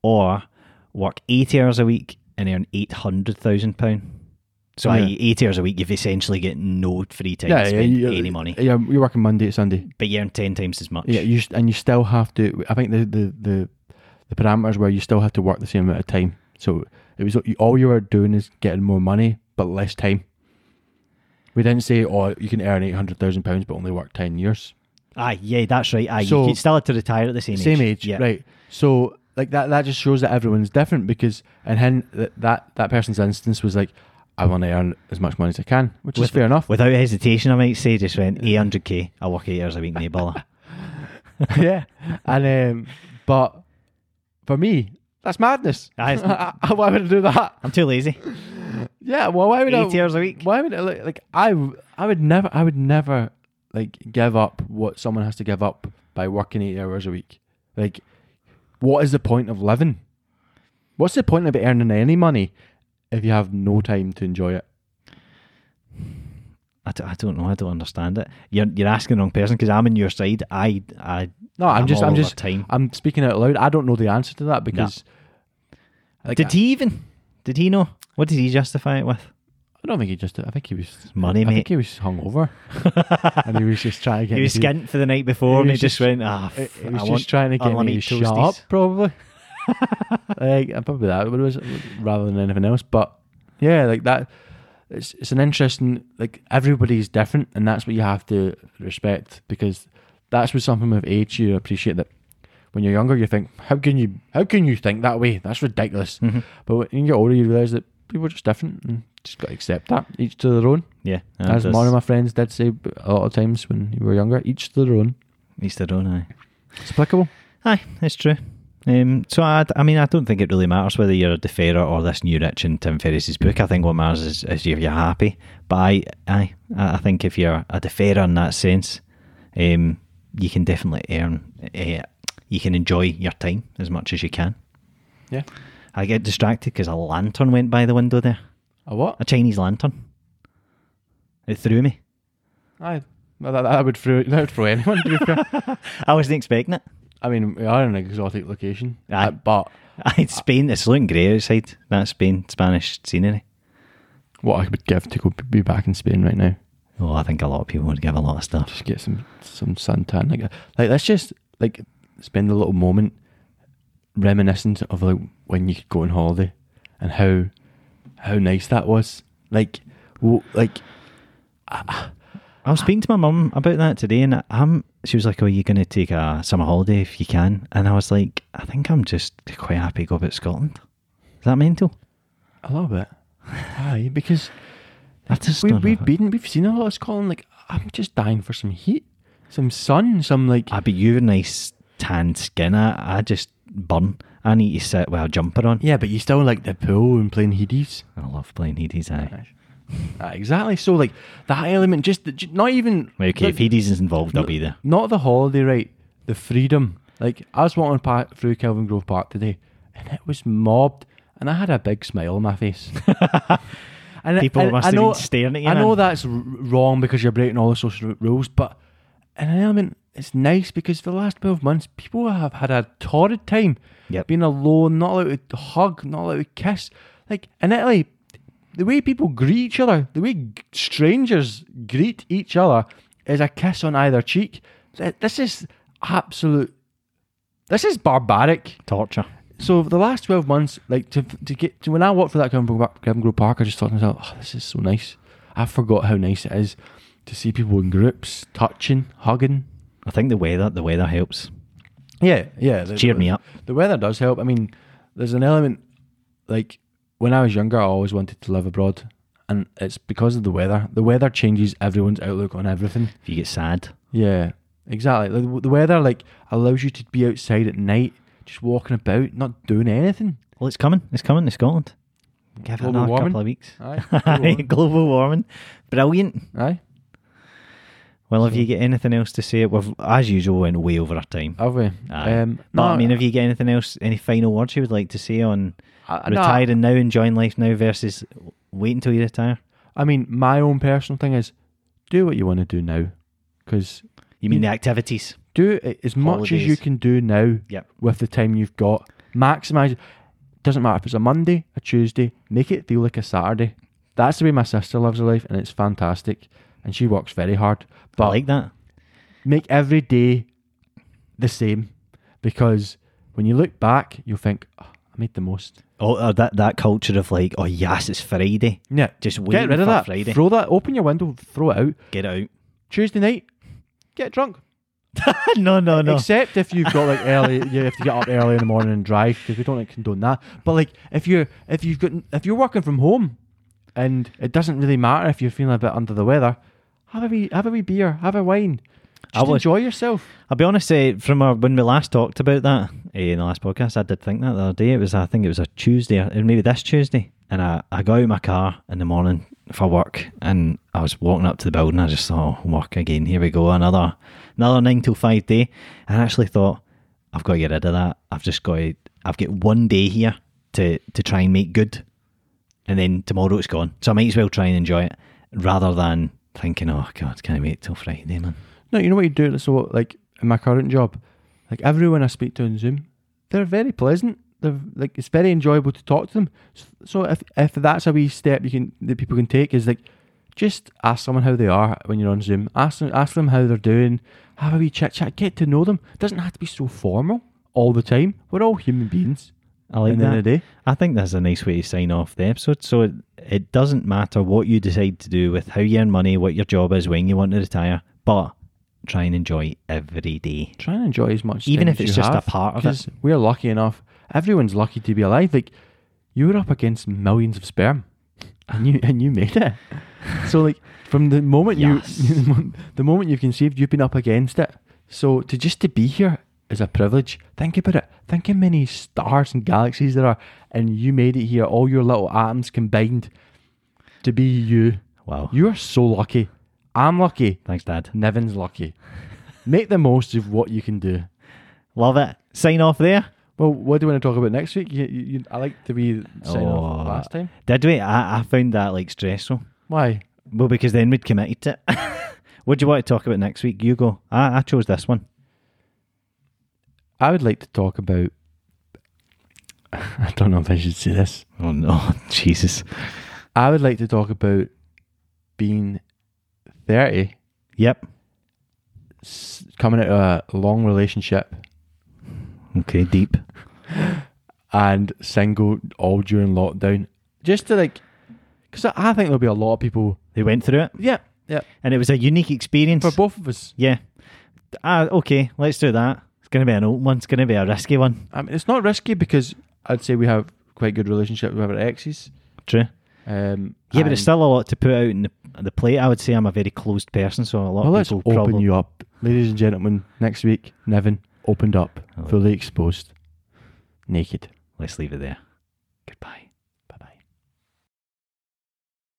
[0.02, 0.44] or
[0.94, 4.02] work 80 hours a week and earn £800,000.
[4.80, 5.18] So, Yeah.
[5.20, 8.30] 80 hours a week, you've essentially got no free time yeah, to spend you- any
[8.30, 8.56] money.
[8.58, 9.86] Yeah, you're working Monday to Sunday.
[9.98, 11.04] But you earn 10 times as much.
[11.06, 12.64] Yeah, you and you still have to.
[12.70, 13.70] I think the, the the
[14.30, 16.38] the parameters where you still have to work the same amount of time.
[16.58, 16.86] So
[17.18, 20.24] it was all you were doing is getting more money but less time.
[21.56, 24.38] We didn't say, oh, you can earn eight hundred thousand pounds but only work ten
[24.38, 24.74] years.
[25.18, 26.10] Aye, yeah, that's right.
[26.10, 27.64] Aye, So- you still have to retire at the same, age.
[27.64, 28.18] Same age, Yeah.
[28.20, 28.44] right?
[28.70, 33.20] So like that that just shows that everyone's different because and that that, that person's
[33.20, 33.90] instance was like,
[34.40, 36.70] I want to earn as much money as I can, which is fair enough.
[36.70, 39.12] Without hesitation, I might say, just went 800k.
[39.22, 40.44] I work eight hours a week, no bother.
[41.58, 41.86] yeah,
[42.26, 42.88] and um,
[43.26, 43.62] but
[44.46, 44.92] for me,
[45.24, 45.90] that's madness.
[45.98, 46.22] It's-
[46.72, 47.58] why would I do that?
[47.64, 48.18] I'm too lazy.
[49.02, 49.86] Yeah, well, why would I?
[49.86, 50.42] 80 hours a week.
[50.44, 51.56] Why would I, like, like I
[51.98, 53.30] I would never I would never
[53.74, 57.40] like give up what someone has to give up by working eight hours a week.
[57.78, 58.02] Like,
[58.80, 60.00] what is the point of living?
[60.98, 62.52] What's the point of earning any money
[63.12, 64.66] if you have no time to enjoy it?
[66.86, 67.46] I don't, I don't know.
[67.46, 68.28] I don't understand it.
[68.50, 70.44] You're you're asking the wrong person because I'm on your side.
[70.50, 72.66] I I No, I'm, just I'm just time.
[72.70, 73.58] I'm speaking out loud.
[73.58, 75.04] I don't know the answer to that because
[76.26, 77.04] like, did he even?
[77.44, 77.90] Did he know?
[78.16, 79.22] What did he justify it with?
[79.84, 80.40] I don't think he just.
[80.40, 82.50] I think he was Money, I think he was hungover,
[83.46, 84.36] and he was just trying to get.
[84.38, 86.76] He was skint for the night before, and he just, just- went, "Ah, He f-
[86.76, 89.12] he was I just want trying to get me to shut up, probably.
[90.40, 91.58] Like, probably that, but it was
[92.00, 92.82] rather than anything else.
[92.82, 93.14] But
[93.60, 94.30] yeah, like that.
[94.90, 96.04] It's it's an interesting.
[96.18, 99.88] Like everybody's different, and that's what you have to respect because
[100.32, 102.08] that's with something with age you appreciate that.
[102.72, 104.16] When you're younger, you think, "How can you?
[104.34, 105.38] How can you think that way?
[105.38, 106.44] That's ridiculous." Mhm.
[106.66, 109.48] But when you get older, you realize that people are just different, and just got
[109.50, 110.06] to accept that.
[110.18, 110.84] Each to their own.
[111.04, 114.14] Yeah, As one of my friends did say a lot of times when you were
[114.16, 115.16] younger, each to their own.
[115.62, 116.08] Each to their own.
[116.08, 116.26] Aye,
[116.78, 117.28] It's applicable.
[117.66, 118.36] aye, it's true.
[118.88, 121.86] Um, so I, I mean, I don't think it really matters whether you're a deferrer
[121.86, 123.60] or this new rich in Tim Ferriss's book.
[123.60, 125.38] I think what matters is, is if you're happy.
[125.68, 129.02] But I, I, I think if you're a deferrer in that sense,
[129.58, 130.00] um,
[130.40, 131.54] you can definitely earn.
[131.76, 132.04] Uh,
[132.48, 134.56] you can enjoy your time as much as you can.
[135.30, 135.44] Yeah.
[135.94, 138.40] I get distracted because a lantern went by the window there.
[138.88, 139.18] A what?
[139.20, 140.06] A Chinese lantern.
[141.48, 142.00] It threw me.
[142.80, 143.02] I
[143.42, 145.02] that, that, would throw that would throw anyone.
[145.04, 145.78] To be fair.
[146.08, 146.82] I wasn't expecting it.
[147.22, 149.32] I mean, we are in an exotic location, Aye.
[149.32, 149.70] but
[150.06, 150.70] Aye, Spain.
[150.70, 151.76] It's looking grey outside.
[151.90, 153.44] That's Spain, Spanish scenery.
[154.42, 156.56] what I would give to go be back in Spain right now,
[157.02, 158.68] Oh, I think a lot of people would give a lot of stuff.
[158.70, 160.30] just get some some suntan.
[160.32, 161.82] Like, like let's just like
[162.22, 163.14] spend a little moment
[164.16, 166.52] reminiscent of like when you could go on holiday
[167.02, 167.46] and how
[168.18, 169.24] how nice that was.
[169.52, 169.80] Like,
[170.22, 170.80] w- like
[172.70, 174.84] I was speaking to my mum about that today, and I'm.
[175.04, 177.88] She was like, "Oh, you going to take a summer holiday if you can?" And
[177.88, 180.80] I was like, "I think I'm just quite happy to go about Scotland."
[181.40, 181.98] Is that mental?
[182.64, 183.08] a little bit.
[183.48, 184.52] Aye, because
[185.28, 187.30] I just we, we've been we've seen a lot of Scotland.
[187.30, 189.04] Like, I'm just dying for some heat,
[189.50, 190.68] some sun, some like.
[190.72, 192.76] Ah, I bet you have a nice tanned skin.
[192.76, 194.20] I, I just burn.
[194.44, 195.80] I need to sit with a jumper on.
[195.82, 198.04] Yeah, but you still like the pool and playing headies.
[198.16, 199.10] I love playing Hades.
[199.10, 199.48] Aye.
[200.20, 200.76] Ah, exactly.
[200.76, 201.12] So like
[201.48, 204.76] that element, just the- not even Okay, like, if Hades is involved, I'll be there.
[204.84, 205.92] not the holiday, right?
[206.28, 206.98] The freedom.
[207.20, 209.58] Like I was walking pa- through Kelvingrove Park today,
[209.96, 211.06] and it was mobbed,
[211.40, 212.92] and I had a big smile on my face.
[214.24, 215.68] and I- People and must I have know, been staring at you.
[215.70, 218.78] I know that's r- wrong because you're breaking all the social rules, but
[219.38, 222.88] in an element, it's nice because for the last twelve months, people have had a
[223.00, 223.78] torrid time
[224.10, 224.28] Yep.
[224.28, 226.90] being alone, not allowed to hug, not allowed to kiss.
[227.30, 228.08] Like in Italy,
[228.80, 232.86] the way people greet each other, the way g- strangers greet each other,
[233.26, 234.62] is a kiss on either cheek.
[235.20, 235.68] This is
[236.02, 236.74] absolute.
[237.68, 238.78] This is barbaric.
[238.86, 239.26] torture.
[239.60, 242.42] So for the last twelve months, like to to get to when I walked through
[242.42, 244.80] that Kevin Grove, Kevin Grove Park, I just thought to myself, "Oh, this is so
[244.80, 245.18] nice."
[245.56, 246.78] I forgot how nice it is
[247.26, 249.66] to see people in groups, touching, hugging.
[250.06, 251.52] I think the weather, the weather helps.
[252.22, 252.86] Yeah, yeah.
[252.86, 253.42] the- Cheered me up.
[253.66, 254.40] The weather does help.
[254.40, 254.70] I mean,
[255.16, 255.80] there's an element
[256.48, 256.80] like
[257.20, 259.04] when I was younger, I always wanted to live abroad,
[259.48, 260.88] and it's because of the weather.
[260.92, 263.10] The weather changes everyone's outlook on everything.
[263.22, 264.52] If you get sad, Yeah,
[264.88, 265.30] exactly.
[265.40, 268.14] The, the weather like allows you to be outside at night,
[268.46, 270.38] just walking about, not doing anything.
[270.60, 271.02] well, it's coming.
[271.12, 271.94] It's coming to Scotland.
[272.64, 273.28] Give it Global another warming.
[273.28, 273.72] couple of weeks.
[273.80, 275.46] Aye, Aye, global warming.
[275.90, 276.42] Brilliant.
[276.58, 276.82] aye.
[278.30, 279.66] Well, have you got anything else to say?
[279.66, 281.56] We've, as usual, went way over our time.
[281.58, 281.90] Have we?
[282.12, 282.34] Aye.
[282.42, 283.98] Um, But no, I mean, have you got anything else?
[284.02, 285.74] Any final words you would like to say on
[286.10, 288.24] I, no, retiring now, enjoying life now versus
[288.72, 289.60] wait until you retire?
[289.96, 291.52] I mean, my own personal thing is
[292.10, 293.08] do what you want to do now,
[293.66, 294.04] because
[294.40, 295.36] You mean You- the activities?
[295.54, 297.88] do it as much as you can do now Yep.
[298.00, 299.10] with the time you've got.
[299.36, 299.96] Maximize.
[300.64, 303.76] Doesn't matter if it's a Monday, a Tuesday, make it feel like a Saturday.
[304.16, 306.48] That's the way my sister lives her life, and it's fantastic.
[306.84, 307.86] And she works very hard.
[307.90, 308.72] I But like that.
[309.46, 310.46] make every day
[311.38, 311.90] the same
[312.42, 312.98] because
[313.34, 315.84] when you look back, you'll think, oh, I made the most.
[316.00, 318.82] Oh, uh, that that culture of like, oh yes, it's Friday.
[318.90, 319.10] Yeah.
[319.22, 320.06] Just Get rid of that.
[320.06, 320.32] Friday.
[320.34, 320.70] Throw that.
[320.70, 321.36] Open your window.
[321.38, 321.94] Throw it out.
[322.12, 322.48] Get out.
[322.90, 323.46] Tuesday night.
[324.16, 324.58] Get drunk.
[325.58, 326.16] no, no, no.
[326.16, 328.94] Except if you've got like early, you have to get up early in the morning
[328.94, 330.42] and drive because we don't like condone that.
[330.64, 333.38] But like if you're if you've got if you're working from home,
[333.96, 336.58] and it doesn't really matter if you're feeling a bit under the weather,
[337.08, 338.82] have a wee have a wee beer, have a wine,
[339.34, 340.26] I just was- enjoy yourself.
[340.50, 343.46] I'll be honest, uh, from our, when we last talked about that uh, in the
[343.46, 344.94] last podcast, I did think that the other day.
[344.94, 347.32] It was, I think it was a Tuesday, or maybe this Tuesday.
[347.52, 351.02] And I, I got out of my car in the morning for work and I
[351.02, 352.00] was walking up to the building.
[352.00, 353.26] I just thought, oh, work again.
[353.26, 353.70] Here we go.
[353.72, 354.16] Another
[354.58, 355.70] another nine till five day.
[356.08, 356.80] And I actually thought,
[357.34, 358.18] I've got to get rid of that.
[358.32, 358.94] I've just got to,
[359.26, 360.36] I've got one day here
[360.74, 362.04] to, to try and make good.
[362.88, 363.94] And then tomorrow it's gone.
[364.02, 365.16] So I might as well try and enjoy it
[365.54, 368.56] rather than thinking, oh, God, can I wait till Friday, man?
[368.92, 369.58] No, you know what you do.
[369.58, 371.18] So like in my current job,
[371.72, 373.06] like everyone I speak to on Zoom,
[373.50, 374.40] they're very pleasant.
[374.62, 376.50] They're like it's very enjoyable to talk to them.
[376.76, 379.88] S- So if if that's a wee step you can that people can take is
[379.88, 380.00] like
[380.56, 382.70] just ask someone how they are when you're on Zoom.
[382.76, 384.20] Ask them ask them how they're doing.
[384.56, 385.36] Have a wee chit chat.
[385.36, 386.00] Get to know them.
[386.14, 387.42] It doesn't have to be so formal
[387.74, 388.34] all the time.
[388.52, 389.54] We're all human beings.
[389.92, 390.30] I like at the that.
[390.30, 390.64] end of the day.
[390.86, 392.84] I think that's a nice way to sign off the episode.
[392.84, 396.36] So it, it doesn't matter what you decide to do with how you earn money,
[396.38, 398.52] what your job is, when you want to retire, but
[399.08, 400.74] try and enjoy every day.
[400.78, 403.08] Try and enjoy as much, Even if it's just a part of it.
[403.22, 404.02] We're lucky enough.
[404.34, 405.54] Everyone's lucky to be alive.
[405.54, 405.72] Like
[406.34, 408.06] you were up against millions of sperm,
[408.68, 409.74] and you and you made it.
[410.48, 412.20] So like from the moment Yes.
[412.30, 414.76] you, the moment you've conceived, you've been up against it.
[415.08, 416.38] So to just to be here
[416.70, 417.40] is a privilege.
[417.58, 418.06] Think about it.
[418.28, 420.38] Think how many stars and galaxies there are,
[420.72, 421.64] and you made it here.
[421.64, 423.30] All your little atoms combined
[424.24, 425.00] to be you.
[425.26, 425.50] Wow.
[425.52, 426.50] You are so lucky.
[426.96, 427.60] I'm lucky.
[427.66, 428.10] Thanks, Dad.
[428.14, 428.94] Nevin's lucky.
[429.66, 431.24] Make the most of what you can do.
[431.96, 432.36] Love it.
[432.54, 433.26] Sign off there.
[433.58, 434.92] Well, what do you want to talk about next week?
[434.92, 436.76] You, you, you, I like to be sign Oh.
[436.78, 437.50] off last time.
[437.66, 438.00] Did we?
[438.00, 439.62] I, I found that like stressful.
[439.88, 440.22] Why?
[440.52, 441.98] Well, because then we'd committed to it.
[442.66, 443.84] what do you want to talk about next week?
[443.84, 444.20] You go.
[444.32, 445.26] I, I chose this one.
[447.20, 448.32] I would like to talk about.
[449.94, 451.46] I don't know if I should say this.
[451.60, 452.14] Oh, no.
[452.30, 452.84] Jesus.
[453.56, 454.68] I would like to talk about
[455.58, 456.00] being
[456.90, 457.36] 30,
[457.78, 458.08] Yep.
[459.24, 461.54] s- coming out of a long relationship
[462.78, 463.38] Okay, deep.
[464.74, 467.06] and single all during lockdown.
[467.44, 468.02] Just to like,
[468.72, 470.18] because I think there'll be a lot of people.
[470.34, 471.18] They went through it, Yeah,
[471.48, 471.62] yeah.
[471.84, 473.04] and it was a unique experience.
[473.04, 473.74] For both of us.
[473.78, 473.98] Yeah.
[474.84, 476.22] Ah, okay, let's do that.
[476.40, 477.18] It's going to be an old one.
[477.18, 478.28] It's going to be a risky one.
[478.34, 479.54] I mean, it's not risky because
[479.86, 482.30] I'd say we have quite good relationship with our exes.
[482.68, 482.86] True.
[483.28, 485.32] Um, Yeah, but it's still a lot to put out in the,
[485.64, 485.98] the plate.
[486.00, 488.40] I would say I'm a very closed person, so a lot Well, of let's people
[488.40, 490.04] open you up, ladies and gentlemen.
[490.20, 492.26] Next week, Nevin opened up, Oh.
[492.26, 493.14] fully exposed,
[494.08, 494.50] naked.
[494.78, 495.38] Let's leave it there.
[496.08, 496.49] Goodbye.